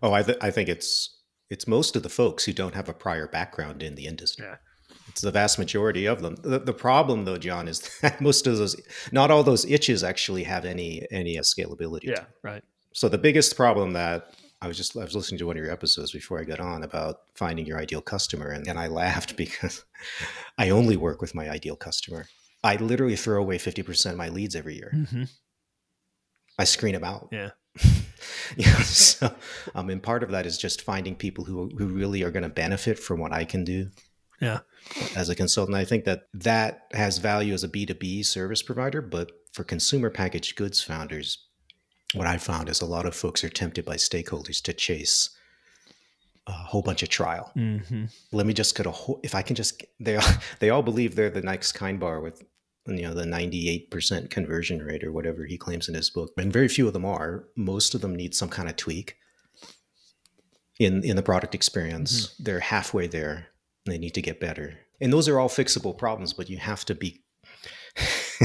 Oh, 0.02 0.12
I, 0.12 0.22
th- 0.22 0.36
I 0.42 0.50
think 0.50 0.68
it's 0.68 1.22
it's 1.48 1.66
most 1.66 1.96
of 1.96 2.02
the 2.02 2.08
folks 2.10 2.44
who 2.44 2.52
don't 2.52 2.74
have 2.74 2.88
a 2.88 2.92
prior 2.92 3.26
background 3.26 3.82
in 3.82 3.94
the 3.94 4.06
industry. 4.06 4.44
Yeah. 4.46 4.56
It's 5.08 5.20
the 5.20 5.30
vast 5.30 5.58
majority 5.58 6.06
of 6.06 6.22
them. 6.22 6.36
The, 6.42 6.58
the 6.58 6.72
problem, 6.72 7.24
though, 7.24 7.36
John, 7.36 7.68
is 7.68 7.80
that 8.02 8.20
most 8.20 8.46
of 8.46 8.56
those, 8.56 8.76
not 9.12 9.30
all 9.30 9.42
those 9.42 9.64
itches 9.66 10.02
actually 10.02 10.44
have 10.44 10.64
any 10.64 11.06
any 11.10 11.36
scalability. 11.38 12.04
Yeah, 12.04 12.24
right. 12.42 12.62
So 12.92 13.08
the 13.08 13.18
biggest 13.18 13.56
problem 13.56 13.92
that 13.92 14.34
I 14.64 14.66
was 14.66 14.76
just 14.76 14.96
I 14.96 15.04
was 15.04 15.14
listening 15.14 15.38
to 15.40 15.46
one 15.46 15.58
of 15.58 15.62
your 15.62 15.72
episodes 15.72 16.12
before 16.12 16.40
I 16.40 16.44
got 16.44 16.60
on 16.60 16.84
about 16.84 17.16
finding 17.34 17.66
your 17.66 17.78
ideal 17.78 18.00
customer, 18.00 18.48
and, 18.48 18.66
and 18.66 18.78
I 18.78 18.86
laughed 18.86 19.36
because 19.44 19.84
I 20.56 20.70
only 20.70 20.96
work 20.96 21.20
with 21.20 21.34
my 21.34 21.50
ideal 21.50 21.76
customer. 21.76 22.26
I 22.62 22.76
literally 22.76 23.16
throw 23.16 23.42
away 23.42 23.58
fifty 23.58 23.82
percent 23.82 24.14
of 24.14 24.18
my 24.18 24.30
leads 24.30 24.56
every 24.56 24.76
year. 24.76 24.92
Mm-hmm. 24.94 25.24
I 26.58 26.64
screen 26.64 26.94
them 26.94 27.04
out. 27.04 27.28
Yeah. 27.30 27.50
yeah. 28.56 28.76
So, 28.82 29.34
um, 29.74 29.90
and 29.90 30.02
part 30.02 30.22
of 30.22 30.30
that 30.30 30.46
is 30.46 30.56
just 30.56 30.82
finding 30.82 31.14
people 31.14 31.44
who 31.44 31.70
who 31.76 31.88
really 31.88 32.22
are 32.22 32.30
going 32.30 32.44
to 32.44 32.48
benefit 32.48 32.98
from 32.98 33.20
what 33.20 33.32
I 33.32 33.44
can 33.44 33.64
do. 33.64 33.90
Yeah. 34.40 34.60
As 35.16 35.28
a 35.28 35.34
consultant, 35.34 35.76
I 35.76 35.84
think 35.84 36.04
that 36.04 36.28
that 36.34 36.86
has 36.92 37.18
value 37.18 37.54
as 37.54 37.64
a 37.64 37.68
B 37.68 37.86
two 37.86 37.94
B 37.94 38.22
service 38.22 38.62
provider, 38.62 39.00
but 39.00 39.30
for 39.52 39.64
consumer 39.64 40.10
packaged 40.10 40.56
goods 40.56 40.82
founders, 40.82 41.46
what 42.14 42.26
I 42.26 42.38
found 42.38 42.68
is 42.68 42.80
a 42.80 42.86
lot 42.86 43.06
of 43.06 43.14
folks 43.14 43.42
are 43.44 43.48
tempted 43.48 43.84
by 43.84 43.96
stakeholders 43.96 44.62
to 44.62 44.72
chase 44.72 45.30
a 46.46 46.52
whole 46.52 46.82
bunch 46.82 47.02
of 47.02 47.08
trial. 47.08 47.52
Mm-hmm. 47.56 48.04
Let 48.32 48.46
me 48.46 48.52
just 48.52 48.76
get 48.76 48.86
a 48.86 48.90
whole. 48.90 49.20
If 49.22 49.34
I 49.34 49.42
can 49.42 49.56
just, 49.56 49.82
they 49.98 50.16
all, 50.16 50.28
they 50.60 50.70
all 50.70 50.82
believe 50.82 51.14
they're 51.14 51.30
the 51.30 51.42
next 51.42 51.72
kind 51.72 51.98
bar 51.98 52.20
with 52.20 52.42
you 52.86 53.02
know 53.02 53.14
the 53.14 53.24
98% 53.24 54.30
conversion 54.30 54.82
rate 54.82 55.04
or 55.04 55.12
whatever 55.12 55.46
he 55.46 55.56
claims 55.56 55.88
in 55.88 55.94
his 55.94 56.10
book 56.10 56.32
and 56.36 56.52
very 56.52 56.68
few 56.68 56.86
of 56.86 56.92
them 56.92 57.04
are 57.04 57.44
most 57.56 57.94
of 57.94 58.00
them 58.00 58.14
need 58.14 58.34
some 58.34 58.48
kind 58.48 58.68
of 58.68 58.76
tweak 58.76 59.16
in 60.78 61.02
in 61.02 61.16
the 61.16 61.22
product 61.22 61.54
experience 61.54 62.34
they're 62.38 62.60
halfway 62.60 63.06
there 63.06 63.48
they 63.86 63.98
need 63.98 64.14
to 64.14 64.22
get 64.22 64.40
better 64.40 64.78
and 65.00 65.12
those 65.12 65.28
are 65.28 65.38
all 65.38 65.48
fixable 65.48 65.96
problems 65.96 66.32
but 66.32 66.48
you 66.48 66.56
have 66.56 66.84
to 66.84 66.94
be 66.94 67.22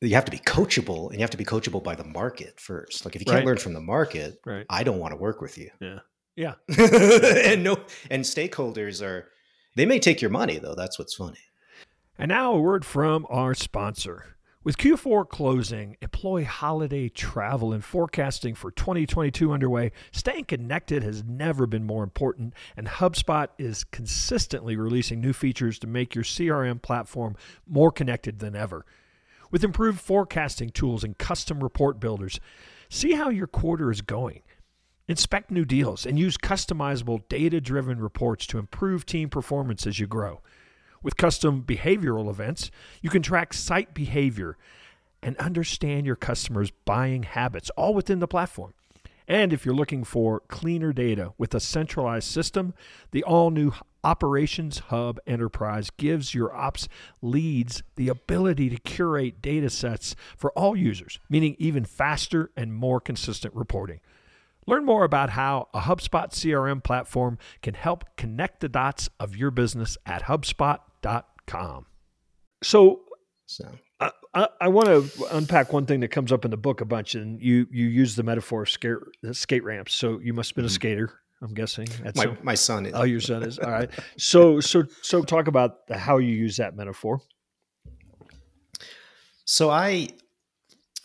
you 0.00 0.14
have 0.14 0.24
to 0.24 0.30
be 0.30 0.38
coachable 0.38 1.06
and 1.10 1.14
you 1.14 1.20
have 1.20 1.30
to 1.30 1.36
be 1.36 1.44
coachable 1.44 1.82
by 1.82 1.94
the 1.94 2.04
market 2.04 2.60
first 2.60 3.04
like 3.04 3.14
if 3.16 3.22
you 3.22 3.26
can't 3.26 3.36
Right. 3.38 3.46
learn 3.46 3.56
from 3.56 3.72
the 3.72 3.80
market 3.80 4.38
Right. 4.44 4.66
i 4.70 4.82
don't 4.82 4.98
want 4.98 5.12
to 5.12 5.16
work 5.16 5.40
with 5.40 5.56
you 5.58 5.70
Yeah. 5.80 5.98
Yeah. 6.36 6.54
and 6.78 7.64
no 7.64 7.78
and 8.10 8.22
stakeholders 8.24 9.02
are 9.04 9.28
they 9.74 9.86
may 9.86 9.98
take 9.98 10.20
your 10.20 10.30
money 10.30 10.58
though 10.58 10.74
that's 10.74 10.98
what's 10.98 11.14
funny 11.14 11.38
And 12.18 12.28
now 12.28 12.52
a 12.54 12.60
word 12.60 12.84
from 12.84 13.26
our 13.30 13.54
sponsor. 13.54 14.35
With 14.66 14.78
Q4 14.78 15.28
closing, 15.28 15.96
employee 16.02 16.42
holiday 16.42 17.08
travel 17.08 17.72
and 17.72 17.84
forecasting 17.84 18.56
for 18.56 18.72
2022 18.72 19.52
underway, 19.52 19.92
staying 20.10 20.46
connected 20.46 21.04
has 21.04 21.22
never 21.22 21.68
been 21.68 21.84
more 21.84 22.02
important, 22.02 22.52
and 22.76 22.88
HubSpot 22.88 23.46
is 23.58 23.84
consistently 23.84 24.74
releasing 24.74 25.20
new 25.20 25.32
features 25.32 25.78
to 25.78 25.86
make 25.86 26.16
your 26.16 26.24
CRM 26.24 26.82
platform 26.82 27.36
more 27.64 27.92
connected 27.92 28.40
than 28.40 28.56
ever. 28.56 28.84
With 29.52 29.62
improved 29.62 30.00
forecasting 30.00 30.70
tools 30.70 31.04
and 31.04 31.16
custom 31.16 31.62
report 31.62 32.00
builders, 32.00 32.40
see 32.88 33.12
how 33.12 33.30
your 33.30 33.46
quarter 33.46 33.92
is 33.92 34.00
going. 34.00 34.42
Inspect 35.06 35.52
new 35.52 35.64
deals 35.64 36.04
and 36.04 36.18
use 36.18 36.36
customizable 36.36 37.28
data 37.28 37.60
driven 37.60 38.00
reports 38.00 38.48
to 38.48 38.58
improve 38.58 39.06
team 39.06 39.28
performance 39.28 39.86
as 39.86 40.00
you 40.00 40.08
grow. 40.08 40.40
With 41.06 41.16
custom 41.16 41.62
behavioral 41.62 42.28
events, 42.28 42.72
you 43.00 43.10
can 43.10 43.22
track 43.22 43.54
site 43.54 43.94
behavior 43.94 44.56
and 45.22 45.36
understand 45.36 46.04
your 46.04 46.16
customers' 46.16 46.72
buying 46.84 47.22
habits 47.22 47.70
all 47.76 47.94
within 47.94 48.18
the 48.18 48.26
platform. 48.26 48.74
And 49.28 49.52
if 49.52 49.64
you're 49.64 49.72
looking 49.72 50.02
for 50.02 50.40
cleaner 50.48 50.92
data 50.92 51.32
with 51.38 51.54
a 51.54 51.60
centralized 51.60 52.26
system, 52.26 52.74
the 53.12 53.22
all 53.22 53.50
new 53.50 53.72
Operations 54.02 54.80
Hub 54.80 55.20
Enterprise 55.28 55.90
gives 55.90 56.34
your 56.34 56.52
ops 56.52 56.88
leads 57.22 57.84
the 57.94 58.08
ability 58.08 58.68
to 58.70 58.76
curate 58.78 59.40
data 59.40 59.70
sets 59.70 60.16
for 60.36 60.50
all 60.58 60.74
users, 60.74 61.20
meaning 61.30 61.54
even 61.60 61.84
faster 61.84 62.50
and 62.56 62.74
more 62.74 63.00
consistent 63.00 63.54
reporting. 63.54 64.00
Learn 64.66 64.84
more 64.84 65.04
about 65.04 65.30
how 65.30 65.68
a 65.72 65.82
HubSpot 65.82 66.32
CRM 66.32 66.82
platform 66.82 67.38
can 67.62 67.74
help 67.74 68.04
connect 68.16 68.58
the 68.58 68.68
dots 68.68 69.08
of 69.20 69.36
your 69.36 69.52
business 69.52 69.96
at 70.04 70.22
HubSpot.com. 71.02 71.86
So, 72.62 73.00
so. 73.46 73.70
I, 74.00 74.10
I, 74.34 74.48
I 74.62 74.68
want 74.68 74.88
to 74.88 75.26
unpack 75.32 75.72
one 75.72 75.86
thing 75.86 76.00
that 76.00 76.08
comes 76.08 76.32
up 76.32 76.44
in 76.44 76.50
the 76.50 76.56
book 76.56 76.80
a 76.80 76.84
bunch, 76.84 77.14
and 77.14 77.40
you 77.40 77.66
you 77.70 77.86
use 77.86 78.16
the 78.16 78.22
metaphor 78.22 78.62
of 78.62 78.70
skate, 78.70 78.96
skate 79.32 79.64
ramps. 79.64 79.94
So 79.94 80.20
you 80.20 80.32
must 80.32 80.50
have 80.50 80.56
been 80.56 80.64
mm-hmm. 80.64 80.70
a 80.70 80.74
skater. 80.74 81.20
I'm 81.42 81.52
guessing. 81.52 81.88
my, 82.14 82.24
some, 82.24 82.38
my 82.42 82.54
son 82.54 82.86
is. 82.86 82.92
Oh, 82.94 83.02
your 83.02 83.20
son 83.20 83.42
is. 83.42 83.58
All 83.58 83.70
right. 83.70 83.90
So 84.18 84.60
so 84.60 84.84
so 85.02 85.22
talk 85.22 85.48
about 85.48 85.78
how 85.90 86.18
you 86.18 86.32
use 86.32 86.56
that 86.56 86.76
metaphor. 86.76 87.20
So 89.44 89.70
I, 89.70 90.08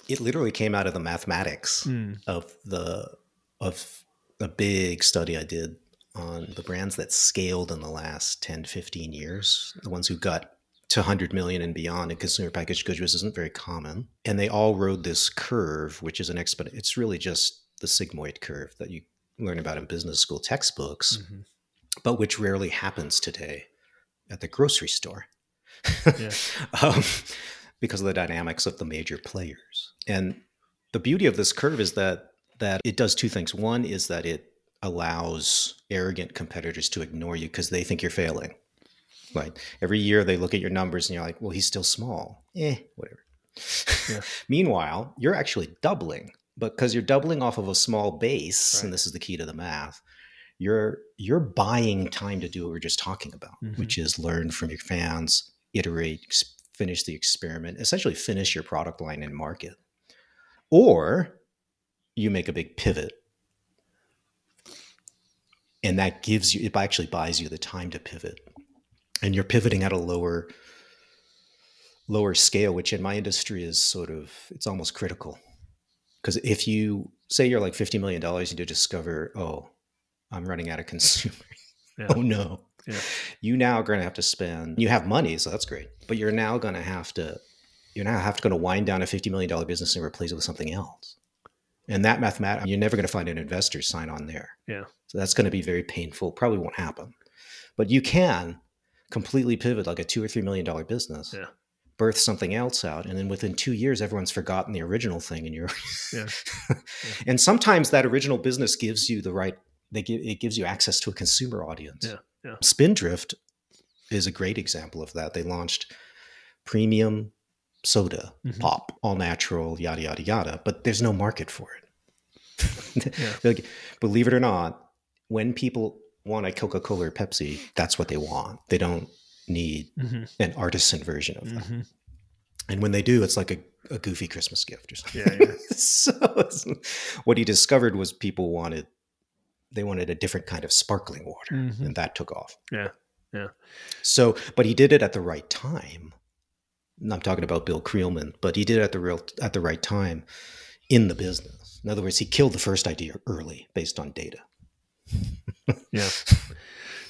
it 0.07 0.19
literally 0.19 0.51
came 0.51 0.74
out 0.74 0.88
of 0.88 0.93
the 0.93 1.00
mathematics 1.00 1.86
mm. 1.86 2.17
of 2.25 2.51
the 2.65 3.12
of 3.60 4.03
a 4.39 4.48
big 4.48 5.03
study 5.03 5.38
I 5.38 5.43
did 5.43 5.75
on 6.15 6.53
the 6.56 6.63
brands 6.63 6.96
that 6.98 7.12
scaled 7.12 7.72
in 7.72 7.80
the 7.80 7.89
last 7.89 8.44
10, 8.44 8.65
15 8.65 9.13
years, 9.13 9.74
the 9.84 9.89
ones 9.89 10.08
who 10.08 10.18
got 10.18 10.51
to 10.89 11.00
100 11.00 11.32
million 11.32 11.62
and 11.62 11.74
beyond 11.74 12.12
in 12.12 12.18
consumer 12.18 12.51
packaged 12.51 12.86
goods, 12.86 13.00
which 13.00 13.15
isn't 13.15 13.36
very 13.36 13.50
common. 13.50 14.10
And 14.25 14.38
they 14.38 14.50
all 14.50 14.75
rode 14.75 15.03
this 15.03 15.30
curve, 15.30 16.01
which 16.01 16.20
is 16.20 16.30
an 16.30 16.38
exponent. 16.38 16.75
It's 16.75 16.98
really 16.98 17.18
just 17.18 17.63
the 17.80 17.88
sigmoid 17.88 18.41
curve 18.41 18.74
that 18.77 18.91
you 18.91 19.01
learn 19.39 19.58
about 19.58 19.77
in 19.77 19.86
business 19.86 20.20
school 20.20 20.39
textbooks, 20.39 21.18
mm-hmm. 21.18 21.41
but 22.03 22.20
which 22.20 22.39
rarely 22.39 22.70
happens 22.70 23.20
today 23.20 23.65
at 24.30 24.41
the 24.41 24.48
grocery 24.48 24.89
store. 24.89 25.25
Yeah. 26.20 26.32
um, 26.82 27.03
because 27.80 28.01
of 28.01 28.08
the 28.08 28.13
dynamics 28.13 28.65
of 28.65 28.77
the 28.77 28.86
major 28.86 29.18
players. 29.18 29.94
And 30.08 30.41
the 30.94 31.00
beauty 31.00 31.25
of 31.25 31.38
this 31.38 31.51
curve 31.53 31.80
is 31.80 31.94
that 31.94 32.27
that 32.60 32.82
it 32.86 32.96
does 32.96 33.15
two 33.15 33.30
things. 33.30 33.56
One 33.56 33.84
is 33.84 34.08
that 34.08 34.25
it 34.25 34.50
allows 34.81 35.81
arrogant 35.89 36.33
competitors 36.33 36.89
to 36.89 37.01
ignore 37.01 37.35
you 37.35 37.47
because 37.47 37.69
they 37.69 37.83
think 37.83 38.01
you're 38.01 38.11
failing. 38.11 38.55
Right. 39.33 39.57
Every 39.81 40.00
year 40.00 40.23
they 40.23 40.38
look 40.38 40.53
at 40.53 40.59
your 40.59 40.69
numbers 40.69 41.09
and 41.09 41.15
you're 41.15 41.23
like, 41.23 41.41
well, 41.41 41.51
he's 41.51 41.67
still 41.67 41.83
small. 41.83 42.45
Eh, 42.55 42.75
whatever. 42.95 43.19
Yeah. 44.09 44.21
Meanwhile, 44.50 45.15
you're 45.17 45.35
actually 45.35 45.75
doubling, 45.81 46.31
but 46.57 46.75
because 46.75 46.93
you're 46.93 47.03
doubling 47.03 47.41
off 47.41 47.57
of 47.57 47.67
a 47.67 47.75
small 47.75 48.11
base, 48.11 48.75
right. 48.75 48.83
and 48.83 48.93
this 48.93 49.05
is 49.05 49.13
the 49.13 49.19
key 49.19 49.38
to 49.38 49.45
the 49.45 49.53
math, 49.53 50.01
you're 50.57 51.00
you're 51.17 51.39
buying 51.39 52.07
time 52.09 52.39
to 52.41 52.50
do 52.50 52.63
what 52.63 52.71
we 52.71 52.77
are 52.77 52.81
just 52.81 53.00
talking 53.00 53.33
about, 53.33 53.55
mm-hmm. 53.63 53.79
which 53.79 53.97
is 53.97 54.19
learn 54.19 54.51
from 54.51 54.69
your 54.69 54.79
fans, 54.79 55.51
iterate, 55.73 56.21
ex- 56.23 56.55
finish 56.73 57.03
the 57.03 57.15
experiment, 57.15 57.79
essentially 57.79 58.13
finish 58.13 58.53
your 58.53 58.63
product 58.63 59.01
line 59.01 59.23
and 59.23 59.35
market. 59.35 59.73
Or 60.69 61.39
you 62.15 62.29
make 62.29 62.47
a 62.47 62.53
big 62.53 62.77
pivot 62.77 63.13
and 65.83 65.97
that 66.00 66.23
gives 66.23 66.53
you 66.53 66.65
it 66.65 66.75
actually 66.75 67.07
buys 67.07 67.41
you 67.41 67.50
the 67.50 67.57
time 67.57 67.89
to 67.91 68.00
pivot. 68.00 68.39
And 69.23 69.35
you're 69.35 69.43
pivoting 69.43 69.83
at 69.83 69.91
a 69.91 69.97
lower 69.97 70.47
lower 72.07 72.33
scale 72.33 72.73
which 72.73 72.91
in 72.91 73.01
my 73.01 73.15
industry 73.15 73.63
is 73.63 73.81
sort 73.81 74.09
of 74.09 74.31
it's 74.50 74.67
almost 74.67 74.93
critical. 74.93 75.39
Because 76.21 76.38
if 76.38 76.67
you 76.67 77.11
say 77.29 77.47
you're 77.47 77.59
like 77.59 77.73
50 77.73 77.97
million 77.97 78.21
dollars 78.21 78.51
and 78.51 78.59
you 78.59 78.65
discover 78.65 79.31
oh 79.35 79.69
i'm 80.31 80.45
running 80.45 80.69
out 80.69 80.79
of 80.79 80.85
consumers 80.93 81.38
yeah. 81.97 82.07
oh 82.09 82.21
no. 82.21 82.61
Yeah. 82.88 83.00
you 83.41 83.57
now 83.57 83.79
are 83.79 83.83
going 83.83 84.00
to 84.00 84.03
have 84.03 84.15
to 84.15 84.23
spend 84.23 84.79
you 84.79 84.88
have 84.89 85.05
money 85.05 85.38
so 85.38 85.50
that's 85.50 85.65
great. 85.65 85.89
But 86.07 86.17
you're 86.17 86.31
now 86.31 86.57
going 86.57 86.73
to 86.73 86.81
have 86.81 87.13
to 87.13 87.39
you're 87.93 88.05
now 88.05 88.19
have 88.19 88.38
to 88.38 88.43
going 88.43 88.51
to 88.51 88.57
wind 88.57 88.85
down 88.88 89.01
a 89.01 89.07
50 89.07 89.29
million 89.29 89.50
dollar 89.50 89.65
business 89.65 89.95
and 89.95 90.03
replace 90.03 90.31
it 90.31 90.35
with 90.35 90.43
something 90.43 90.73
else 90.73 91.17
and 91.91 92.05
that 92.05 92.21
mathematics, 92.21 92.67
you're 92.67 92.79
never 92.79 92.95
going 92.95 93.05
to 93.05 93.12
find 93.12 93.29
an 93.29 93.38
investor 93.38 93.81
sign 93.81 94.10
on 94.10 94.25
there. 94.27 94.50
Yeah. 94.67 94.83
So 95.07 95.17
that's 95.17 95.33
going 95.33 95.45
to 95.45 95.51
be 95.51 95.62
very 95.62 95.83
painful. 95.83 96.31
Probably 96.31 96.57
won't 96.57 96.75
happen. 96.75 97.13
But 97.77 97.89
you 97.89 98.01
can 98.01 98.60
completely 99.12 99.57
pivot 99.57 99.88
like 99.88 100.00
a 100.00 100.03
two 100.03 100.24
or 100.24 100.27
three 100.27 100.41
million 100.41 100.65
dollar 100.65 100.83
business. 100.83 101.33
Yeah. 101.36 101.48
Birth 101.98 102.17
something 102.17 102.55
else 102.55 102.83
out, 102.83 103.05
and 103.05 103.15
then 103.15 103.27
within 103.27 103.53
two 103.53 103.74
years, 103.74 104.01
everyone's 104.01 104.31
forgotten 104.31 104.74
the 104.74 104.81
original 104.81 105.19
thing, 105.19 105.45
and 105.45 105.53
you're. 105.53 105.69
yeah. 106.12 106.27
yeah. 106.69 106.75
And 107.27 107.39
sometimes 107.39 107.91
that 107.91 108.07
original 108.07 108.39
business 108.39 108.75
gives 108.75 109.07
you 109.07 109.21
the 109.21 109.33
right. 109.33 109.55
They 109.91 110.01
give 110.01 110.21
it 110.24 110.39
gives 110.39 110.57
you 110.57 110.65
access 110.65 111.00
to 111.01 111.12
a 111.12 111.13
consumer 111.13 111.63
audience. 111.63 112.07
Yeah. 112.07 112.15
Yeah. 112.43 112.55
Spindrift 112.63 113.36
is 114.10 114.25
a 114.25 114.31
great 114.31 114.57
example 114.57 115.03
of 115.03 115.13
that. 115.13 115.33
They 115.33 115.43
launched 115.43 115.93
premium 116.65 117.33
soda, 117.83 118.33
mm-hmm. 118.45 118.59
pop, 118.59 118.97
all 119.01 119.15
natural, 119.15 119.79
yada 119.79 120.01
yada 120.01 120.21
yada, 120.21 120.61
but 120.63 120.83
there's 120.83 121.01
no 121.01 121.13
market 121.13 121.50
for 121.50 121.67
it. 121.77 123.15
yeah. 123.17 123.33
like, 123.43 123.65
believe 124.00 124.27
it 124.27 124.33
or 124.33 124.39
not, 124.39 124.89
when 125.27 125.53
people 125.53 126.00
want 126.25 126.45
a 126.45 126.51
Coca 126.51 126.79
Cola 126.79 127.07
or 127.07 127.11
Pepsi, 127.11 127.59
that's 127.75 127.97
what 127.97 128.07
they 128.07 128.17
want. 128.17 128.59
They 128.69 128.77
don't 128.77 129.09
need 129.47 129.89
mm-hmm. 129.97 130.23
an 130.39 130.53
artisan 130.55 131.03
version 131.03 131.38
of 131.38 131.50
that. 131.50 131.63
Mm-hmm. 131.63 131.81
And 132.69 132.81
when 132.81 132.91
they 132.91 133.01
do, 133.01 133.23
it's 133.23 133.38
like 133.38 133.51
a, 133.51 133.57
a 133.89 133.97
goofy 133.97 134.27
Christmas 134.27 134.63
gift 134.63 134.91
or 134.91 134.95
something. 134.95 135.21
Yeah, 135.21 135.47
yeah. 135.47 135.55
so 135.75 136.47
what 137.23 137.38
he 137.38 137.43
discovered 137.43 137.95
was 137.95 138.13
people 138.13 138.51
wanted 138.51 138.88
they 139.73 139.83
wanted 139.83 140.09
a 140.09 140.15
different 140.15 140.45
kind 140.45 140.65
of 140.65 140.71
sparkling 140.71 141.25
water, 141.25 141.55
mm-hmm. 141.55 141.85
and 141.85 141.95
that 141.95 142.13
took 142.13 142.31
off. 142.31 142.57
Yeah, 142.71 142.89
yeah. 143.33 143.47
So, 144.01 144.35
but 144.55 144.65
he 144.65 144.73
did 144.73 144.91
it 144.91 145.01
at 145.01 145.13
the 145.13 145.21
right 145.21 145.50
time 145.50 146.13
I'm 147.10 147.22
talking 147.22 147.43
about 147.43 147.65
Bill 147.65 147.81
Creelman, 147.81 148.34
but 148.41 148.55
he 148.55 148.65
did 148.65 148.77
it 148.77 148.81
at 148.81 148.91
the 148.91 149.00
real 149.00 149.22
at 149.41 149.53
the 149.53 149.62
right 149.62 149.81
time 149.81 150.24
in 150.89 151.08
the 151.08 151.15
business. 151.15 151.79
In 151.84 151.89
other 151.89 152.01
words, 152.01 152.20
he 152.20 152.25
killed 152.25 152.53
the 152.53 152.60
first 152.60 152.88
idea 152.88 153.15
early 153.25 153.67
based 153.74 154.00
on 154.00 154.12
data. 154.12 154.39
yeah. 155.91 156.10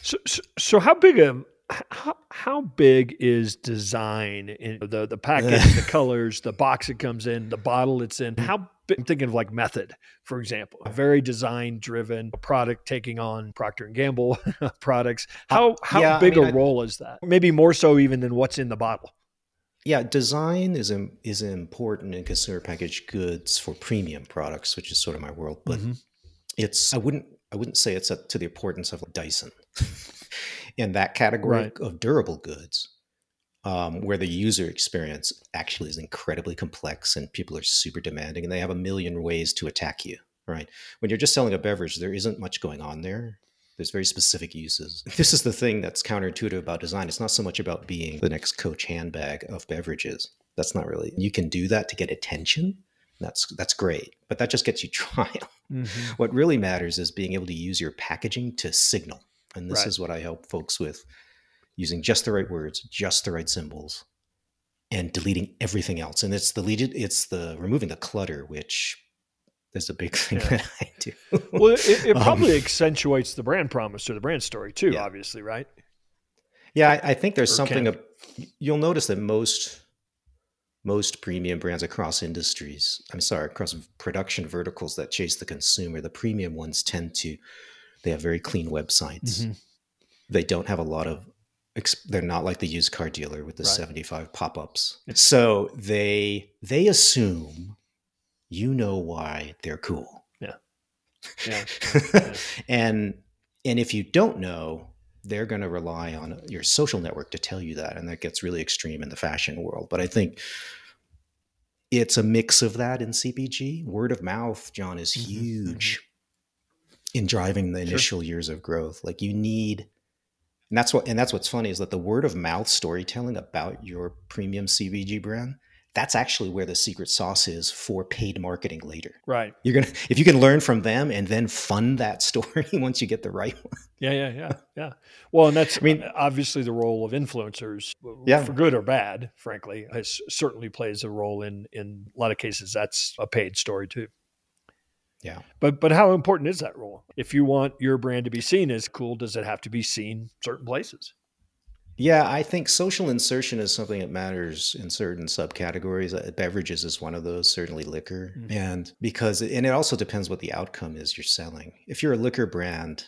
So, 0.02 0.18
so, 0.26 0.42
so 0.58 0.80
how 0.80 0.94
big 0.96 1.20
a 1.20 1.44
how, 1.90 2.18
how 2.32 2.62
big 2.62 3.16
is 3.20 3.56
design 3.56 4.50
in 4.50 4.80
the 4.82 5.06
the 5.06 5.18
package, 5.18 5.64
the 5.76 5.82
colors, 5.88 6.42
the 6.42 6.54
box 6.54 6.90
it 6.90 7.00
comes 7.00 7.28
in, 7.28 7.50
the 7.50 7.58
bottle 7.58 8.02
it's 8.02 8.22
in? 8.22 8.38
How 8.38 8.70
big, 8.88 9.00
I'm 9.00 9.06
thinking 9.06 9.28
of 9.28 9.34
like 9.34 9.52
method, 9.52 9.94
for 10.24 10.40
example, 10.40 10.80
a 10.86 10.90
very 10.90 11.22
design 11.22 11.80
driven 11.80 12.32
product 12.42 12.88
taking 12.88 13.20
on 13.20 13.54
Procter 13.54 13.86
and 13.86 13.96
Gamble 13.96 14.40
products. 14.80 15.28
How 15.50 15.76
how 15.84 16.02
yeah, 16.02 16.20
big 16.20 16.38
I 16.38 16.42
mean, 16.42 16.50
a 16.50 16.54
role 16.54 16.82
is 16.82 16.98
that? 16.98 17.20
Maybe 17.24 17.52
more 17.52 17.74
so 17.74 17.98
even 18.00 18.20
than 18.20 18.36
what's 18.36 18.58
in 18.58 18.70
the 18.70 18.78
bottle 18.78 19.14
yeah, 19.86 20.04
design 20.04 20.76
is 20.76 20.94
is 21.24 21.42
important 21.42 22.14
in 22.14 22.24
consumer 22.24 22.60
packaged 22.60 23.12
goods 23.12 23.58
for 23.58 23.74
premium 23.74 24.26
products, 24.26 24.76
which 24.76 24.92
is 24.92 25.02
sort 25.02 25.16
of 25.16 25.22
my 25.22 25.32
world. 25.32 25.62
But 25.66 25.80
mm-hmm. 25.80 25.94
it's 26.58 26.94
I 26.94 26.98
wouldn't 26.98 27.26
I 27.52 27.56
wouldn't 27.56 27.78
say 27.78 27.96
it's 27.96 28.12
up 28.12 28.28
to 28.30 28.38
the 28.38 28.46
importance 28.46 28.94
of 28.94 29.04
Dyson 29.14 29.52
in 30.78 30.92
that 30.92 31.16
category 31.16 31.64
right. 31.64 31.80
of 31.80 32.00
durable 32.00 32.38
goods, 32.38 32.90
um, 33.64 34.02
where 34.02 34.18
the 34.18 34.28
user 34.28 34.70
experience 34.70 35.34
actually 35.54 35.90
is 35.90 35.98
incredibly 35.98 36.56
complex 36.56 37.16
and 37.16 37.34
people 37.34 37.58
are 37.58 37.64
super 37.64 38.00
demanding 38.00 38.44
and 38.44 38.52
they 38.52 38.60
have 38.60 38.70
a 38.70 38.76
million 38.76 39.24
ways 39.24 39.52
to 39.54 39.68
attack 39.68 40.06
you. 40.06 40.18
Right? 40.48 40.70
When 41.00 41.10
you're 41.10 41.18
just 41.18 41.34
selling 41.34 41.54
a 41.54 41.60
beverage, 41.60 41.98
there 41.98 42.14
isn't 42.14 42.40
much 42.40 42.62
going 42.62 42.82
on 42.82 43.02
there. 43.02 43.40
There's 43.82 43.90
very 43.90 44.06
specific 44.06 44.54
uses. 44.54 45.04
This 45.18 45.34
is 45.34 45.42
the 45.42 45.52
thing 45.52 45.82
that's 45.82 46.04
counterintuitive 46.04 46.60
about 46.60 46.82
design. 46.82 47.08
It's 47.08 47.20
not 47.20 47.32
so 47.32 47.42
much 47.42 47.60
about 47.60 47.88
being 47.88 48.20
the 48.20 48.30
next 48.30 48.60
Coach 48.60 48.86
handbag 48.86 49.44
of 49.50 49.68
beverages. 49.68 50.30
That's 50.56 50.76
not 50.76 50.86
really. 50.86 51.16
You 51.18 51.32
can 51.32 51.50
do 51.50 51.68
that 51.68 51.90
to 51.90 51.96
get 51.96 52.12
attention. 52.12 52.78
That's 53.20 53.48
that's 53.56 53.74
great, 53.74 54.14
but 54.28 54.38
that 54.38 54.52
just 54.52 54.66
gets 54.66 54.84
you 54.84 54.90
trial. 54.94 55.50
Mm-hmm. 55.72 56.14
What 56.18 56.32
really 56.32 56.60
matters 56.60 57.00
is 57.00 57.10
being 57.10 57.34
able 57.34 57.48
to 57.48 57.56
use 57.56 57.82
your 57.82 57.94
packaging 57.94 58.56
to 58.58 58.72
signal, 58.72 59.24
and 59.56 59.68
this 59.68 59.80
right. 59.80 59.88
is 59.88 60.00
what 60.00 60.12
I 60.12 60.20
help 60.20 60.46
folks 60.46 60.80
with 60.80 61.04
using 61.76 62.04
just 62.04 62.26
the 62.26 62.34
right 62.34 62.52
words, 62.52 62.82
just 62.82 63.26
the 63.26 63.32
right 63.32 63.50
symbols, 63.50 64.06
and 64.92 65.12
deleting 65.12 65.56
everything 65.60 66.00
else. 66.00 66.22
And 66.22 66.36
it's 66.36 66.52
the 66.52 66.62
lead, 66.62 66.82
it's 66.82 67.26
the 67.26 67.56
removing 67.58 67.90
the 67.90 67.96
clutter, 67.96 68.46
which 68.46 69.04
is 69.74 69.90
a 69.90 69.94
big 69.94 70.16
thing 70.16 70.40
yeah. 70.40 70.48
that 70.50 70.72
I 70.82 70.92
do. 71.00 71.12
well, 71.52 71.74
it, 71.74 72.06
it 72.06 72.16
probably 72.22 72.52
um, 72.52 72.58
accentuates 72.58 73.34
the 73.34 73.44
brand 73.44 73.72
promise 73.72 74.10
or 74.10 74.14
the 74.14 74.22
brand 74.22 74.44
story 74.44 74.74
too, 74.74 74.92
yeah. 74.92 75.04
obviously, 75.04 75.42
right? 75.42 75.68
Yeah, 76.74 76.92
I, 76.92 77.12
I 77.12 77.14
think 77.14 77.36
there's 77.36 77.52
or 77.52 77.56
something. 77.56 77.88
Of, 77.88 78.00
you'll 78.60 78.78
notice 78.78 79.08
that 79.08 79.18
most 79.18 79.82
most 80.84 81.22
premium 81.22 81.60
brands 81.60 81.84
across 81.84 82.24
industries, 82.24 83.02
I'm 83.14 83.22
sorry, 83.22 83.46
across 83.46 83.74
production 84.00 84.48
verticals 84.48 84.96
that 84.96 85.12
chase 85.12 85.36
the 85.36 85.46
consumer, 85.46 86.02
the 86.02 86.10
premium 86.10 86.56
ones 86.56 86.82
tend 86.82 87.14
to 87.16 87.38
they 88.04 88.12
have 88.12 88.22
very 88.22 88.40
clean 88.40 88.70
websites. 88.70 89.42
Mm-hmm. 89.42 89.52
They 90.30 90.44
don't 90.44 90.68
have 90.68 90.80
a 90.80 90.84
lot 90.84 91.08
of 91.08 91.26
they're 92.06 92.22
not 92.22 92.44
like 92.44 92.58
the 92.58 92.68
used 92.68 92.92
car 92.92 93.10
dealer 93.10 93.46
with 93.46 93.56
the 93.56 93.64
right. 93.64 93.70
75 93.70 94.34
pop-ups. 94.34 95.02
So 95.14 95.70
they 95.76 96.52
they 96.62 96.88
assume 96.88 97.78
you 98.52 98.74
know 98.74 98.98
why 98.98 99.56
they're 99.64 99.78
cool. 99.78 100.26
Yeah. 100.40 100.56
Yeah. 101.48 101.66
yeah. 102.14 102.34
and 102.68 103.16
and 103.64 103.80
if 103.80 103.94
you 103.94 104.04
don't 104.04 104.40
know, 104.40 104.90
they're 105.24 105.46
going 105.46 105.62
to 105.62 105.70
rely 105.70 106.14
on 106.14 106.42
your 106.50 106.64
social 106.64 107.00
network 107.00 107.32
to 107.32 107.40
tell 107.40 107.62
you 107.62 107.76
that 107.76 107.98
and 107.98 108.10
that 108.10 108.22
gets 108.22 108.44
really 108.44 108.62
extreme 108.62 109.02
in 109.02 109.10
the 109.10 109.16
fashion 109.16 109.64
world. 109.64 109.88
But 109.90 110.02
I 110.02 110.08
think 110.08 110.40
it's 111.92 112.18
a 112.18 112.24
mix 112.24 112.62
of 112.62 112.74
that 112.78 113.02
in 113.02 113.10
CPG. 113.10 113.86
Word 113.86 114.12
of 114.12 114.22
mouth, 114.22 114.72
John, 114.74 115.00
is 115.00 115.14
mm-hmm. 115.14 115.32
huge 115.32 116.00
mm-hmm. 116.00 117.20
in 117.20 117.28
driving 117.28 117.72
the 117.72 117.82
initial 117.82 118.20
sure. 118.20 118.28
years 118.28 118.50
of 118.50 118.62
growth. 118.62 119.02
Like 119.04 119.22
you 119.22 119.34
need 119.34 119.88
and 120.70 120.78
that's 120.78 120.94
what 120.94 121.08
and 121.08 121.18
that's 121.18 121.32
what's 121.32 121.48
funny 121.48 121.70
is 121.70 121.78
that 121.78 121.92
the 121.92 121.98
word 121.98 122.26
of 122.26 122.36
mouth 122.36 122.68
storytelling 122.68 123.38
about 123.38 123.86
your 123.86 124.16
premium 124.28 124.66
CPG 124.66 125.22
brand 125.22 125.56
that's 125.94 126.16
actually 126.16 126.50
where 126.50 126.66
the 126.66 126.76
secret 126.76 127.10
sauce 127.10 127.48
is 127.48 127.70
for 127.70 128.04
paid 128.06 128.40
marketing 128.40 128.82
later. 128.84 129.16
Right. 129.28 129.54
You're 129.64 129.74
going 129.74 129.86
to 129.86 129.94
if 130.10 130.18
you 130.18 130.26
can 130.26 130.40
learn 130.40 130.60
from 130.60 130.82
them 130.82 131.12
and 131.12 131.28
then 131.28 131.48
fund 131.48 131.98
that 131.98 132.22
story 132.32 132.66
once 132.74 133.02
you 133.02 133.08
get 133.08 133.24
the 133.24 133.32
right 133.32 133.56
one. 133.56 133.84
Yeah, 134.00 134.12
yeah, 134.12 134.30
yeah. 134.30 134.52
Yeah. 134.76 134.90
Well, 135.32 135.48
and 135.48 135.58
that's 135.58 135.78
I 135.78 135.82
mean 135.82 136.04
obviously 136.16 136.64
the 136.64 136.72
role 136.72 137.06
of 137.06 137.12
influencers 137.12 137.92
yeah. 138.26 138.44
for 138.44 138.54
good 138.54 138.74
or 138.74 138.82
bad, 138.82 139.32
frankly, 139.36 139.86
has 139.92 140.20
certainly 140.30 140.70
plays 140.70 141.04
a 141.04 141.10
role 141.10 141.42
in 141.42 141.66
in 141.72 142.08
a 142.16 142.20
lot 142.20 142.32
of 142.32 142.38
cases 142.38 142.72
that's 142.74 143.16
a 143.20 143.28
paid 143.28 143.58
story 143.58 143.88
too. 143.88 144.08
Yeah. 145.22 145.40
But 145.60 145.80
but 145.80 145.92
how 145.92 146.14
important 146.14 146.50
is 146.50 146.60
that 146.60 146.78
role? 146.78 147.04
If 147.16 147.34
you 147.34 147.46
want 147.46 147.74
your 147.80 147.98
brand 147.98 148.26
to 148.26 148.32
be 148.32 148.42
seen 148.42 148.72
as 148.72 148.88
cool, 148.88 149.16
does 149.16 149.36
it 149.36 149.46
have 149.46 149.62
to 149.62 149.70
be 149.70 149.84
seen 149.84 150.30
certain 150.44 150.66
places? 150.66 151.14
Yeah, 152.02 152.30
I 152.30 152.42
think 152.42 152.68
social 152.68 153.10
insertion 153.10 153.60
is 153.60 153.74
something 153.74 154.00
that 154.00 154.10
matters 154.10 154.76
in 154.80 154.90
certain 154.90 155.28
subcategories. 155.28 156.16
Uh, 156.16 156.32
beverages 156.32 156.84
is 156.84 157.00
one 157.00 157.14
of 157.14 157.24
those, 157.24 157.52
certainly 157.52 157.84
liquor. 157.84 158.34
Mm-hmm. 158.38 158.52
And 158.52 158.92
because 159.02 159.42
and 159.42 159.66
it 159.66 159.70
also 159.70 159.96
depends 159.96 160.30
what 160.30 160.40
the 160.40 160.54
outcome 160.54 160.98
is 160.98 161.16
you're 161.16 161.24
selling. 161.24 161.74
If 161.88 162.02
you're 162.02 162.14
a 162.14 162.18
liquor 162.18 162.46
brand, 162.48 163.06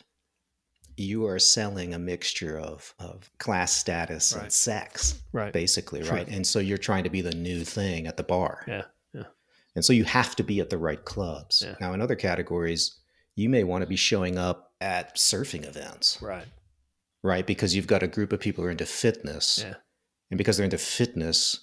you 0.96 1.26
are 1.26 1.40
selling 1.40 1.94
a 1.94 2.00
mixture 2.00 2.60
of 2.60 2.94
of 3.00 3.32
class 3.40 3.74
status 3.74 4.34
right. 4.34 4.44
and 4.44 4.54
sex. 4.54 5.22
Right. 5.32 5.52
Basically, 5.52 6.04
right? 6.04 6.28
And 6.28 6.46
so 6.46 6.60
you're 6.60 6.78
trying 6.78 7.04
to 7.06 7.10
be 7.10 7.22
the 7.22 7.34
new 7.34 7.64
thing 7.64 8.06
at 8.06 8.18
the 8.18 8.24
bar. 8.24 8.64
Yeah. 8.68 8.84
And 9.76 9.84
so 9.84 9.94
you 9.94 10.04
have 10.04 10.36
to 10.36 10.44
be 10.44 10.60
at 10.60 10.70
the 10.70 10.78
right 10.78 11.04
clubs. 11.04 11.64
Yeah. 11.66 11.76
Now, 11.82 11.94
in 11.94 12.02
other 12.02 12.16
categories, 12.16 13.00
you 13.36 13.50
may 13.50 13.64
want 13.64 13.82
to 13.82 13.88
be 13.88 13.96
showing 13.96 14.38
up 14.38 14.74
at 14.82 15.16
surfing 15.16 15.68
events. 15.68 16.20
Right. 16.22 16.46
Right. 17.24 17.46
Because 17.48 17.76
you've 17.76 17.88
got 17.88 18.04
a 18.04 18.08
group 18.08 18.34
of 18.34 18.40
people 18.40 18.64
who 18.64 18.68
are 18.68 18.72
into 18.72 18.86
fitness. 18.86 19.64
Yeah. 19.66 19.76
And 20.30 20.38
because 20.38 20.58
they're 20.58 20.66
into 20.66 20.78
fitness, 20.78 21.60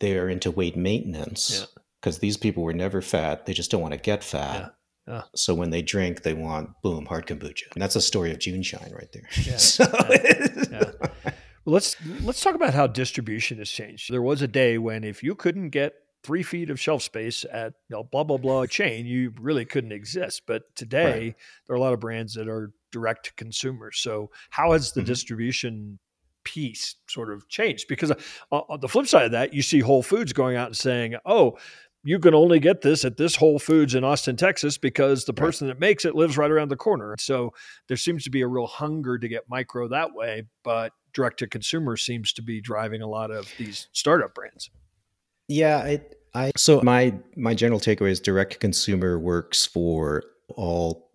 they 0.00 0.18
are 0.18 0.28
into 0.28 0.50
weight 0.50 0.76
maintenance. 0.76 1.66
Because 2.00 2.16
yeah. 2.16 2.22
these 2.22 2.36
people 2.36 2.62
were 2.62 2.72
never 2.72 3.00
fat. 3.00 3.46
They 3.46 3.52
just 3.52 3.70
don't 3.70 3.82
want 3.82 3.94
to 3.94 4.00
get 4.00 4.24
fat. 4.24 4.74
Yeah. 5.06 5.22
So 5.34 5.54
when 5.54 5.70
they 5.70 5.82
drink, 5.82 6.22
they 6.22 6.34
want 6.34 6.70
boom, 6.82 7.06
hard 7.06 7.26
kombucha. 7.26 7.70
And 7.74 7.82
that's 7.82 7.94
a 7.94 8.00
story 8.00 8.32
of 8.32 8.38
JuneShine 8.38 8.92
right 8.92 9.12
there. 9.12 9.28
Yeah. 9.44 9.56
so 9.58 9.84
let's 11.64 11.96
let's 12.22 12.40
talk 12.40 12.54
about 12.54 12.74
how 12.74 12.86
distribution 12.86 13.58
has 13.58 13.70
changed. 13.70 14.12
There 14.12 14.22
was 14.22 14.42
a 14.42 14.48
day 14.48 14.78
when 14.78 15.04
if 15.04 15.22
you 15.22 15.34
couldn't 15.34 15.70
get 15.70 15.94
three 16.22 16.42
feet 16.42 16.70
of 16.70 16.80
shelf 16.80 17.02
space 17.02 17.44
at 17.52 17.74
you 17.88 17.96
know, 17.96 18.02
blah 18.02 18.24
blah 18.24 18.38
blah 18.38 18.66
chain, 18.66 19.06
you 19.06 19.32
really 19.40 19.64
couldn't 19.64 19.92
exist. 19.92 20.42
But 20.46 20.74
today, 20.74 21.20
right. 21.20 21.34
there 21.66 21.74
are 21.74 21.78
a 21.78 21.80
lot 21.80 21.92
of 21.92 22.00
brands 22.00 22.34
that 22.34 22.48
are 22.48 22.72
direct 22.96 23.26
to 23.26 23.34
consumers. 23.34 23.98
So 23.98 24.30
how 24.50 24.72
has 24.72 24.92
the 24.92 25.00
mm-hmm. 25.00 25.08
distribution 25.08 25.98
piece 26.44 26.96
sort 27.08 27.30
of 27.32 27.46
changed? 27.48 27.88
Because 27.88 28.10
uh, 28.10 28.14
on 28.50 28.80
the 28.80 28.88
flip 28.88 29.06
side 29.06 29.26
of 29.26 29.32
that, 29.32 29.52
you 29.52 29.62
see 29.62 29.80
Whole 29.80 30.02
Foods 30.02 30.32
going 30.32 30.56
out 30.56 30.68
and 30.68 30.76
saying, 30.76 31.16
"Oh." 31.24 31.58
You 32.04 32.20
can 32.20 32.34
only 32.34 32.60
get 32.60 32.82
this 32.82 33.04
at 33.04 33.16
this 33.16 33.34
Whole 33.34 33.58
Foods 33.58 33.96
in 33.96 34.04
Austin, 34.04 34.36
Texas, 34.36 34.78
because 34.78 35.24
the 35.24 35.32
person 35.32 35.66
right. 35.66 35.74
that 35.74 35.80
makes 35.80 36.04
it 36.04 36.14
lives 36.14 36.38
right 36.38 36.52
around 36.52 36.68
the 36.68 36.76
corner. 36.76 37.16
So 37.18 37.52
there 37.88 37.96
seems 37.96 38.22
to 38.24 38.30
be 38.30 38.42
a 38.42 38.46
real 38.46 38.68
hunger 38.68 39.18
to 39.18 39.26
get 39.26 39.42
micro 39.48 39.88
that 39.88 40.14
way, 40.14 40.44
but 40.62 40.92
direct 41.12 41.40
to 41.40 41.48
consumer 41.48 41.96
seems 41.96 42.32
to 42.34 42.42
be 42.42 42.60
driving 42.60 43.02
a 43.02 43.08
lot 43.08 43.32
of 43.32 43.52
these 43.58 43.88
startup 43.92 44.36
brands. 44.36 44.70
Yeah, 45.48 45.78
I, 45.78 46.00
I 46.32 46.52
so 46.56 46.80
my 46.82 47.14
my 47.36 47.54
general 47.54 47.80
takeaway 47.80 48.10
is 48.10 48.20
direct 48.20 48.60
consumer 48.60 49.18
works 49.18 49.66
for 49.66 50.22
all. 50.50 51.05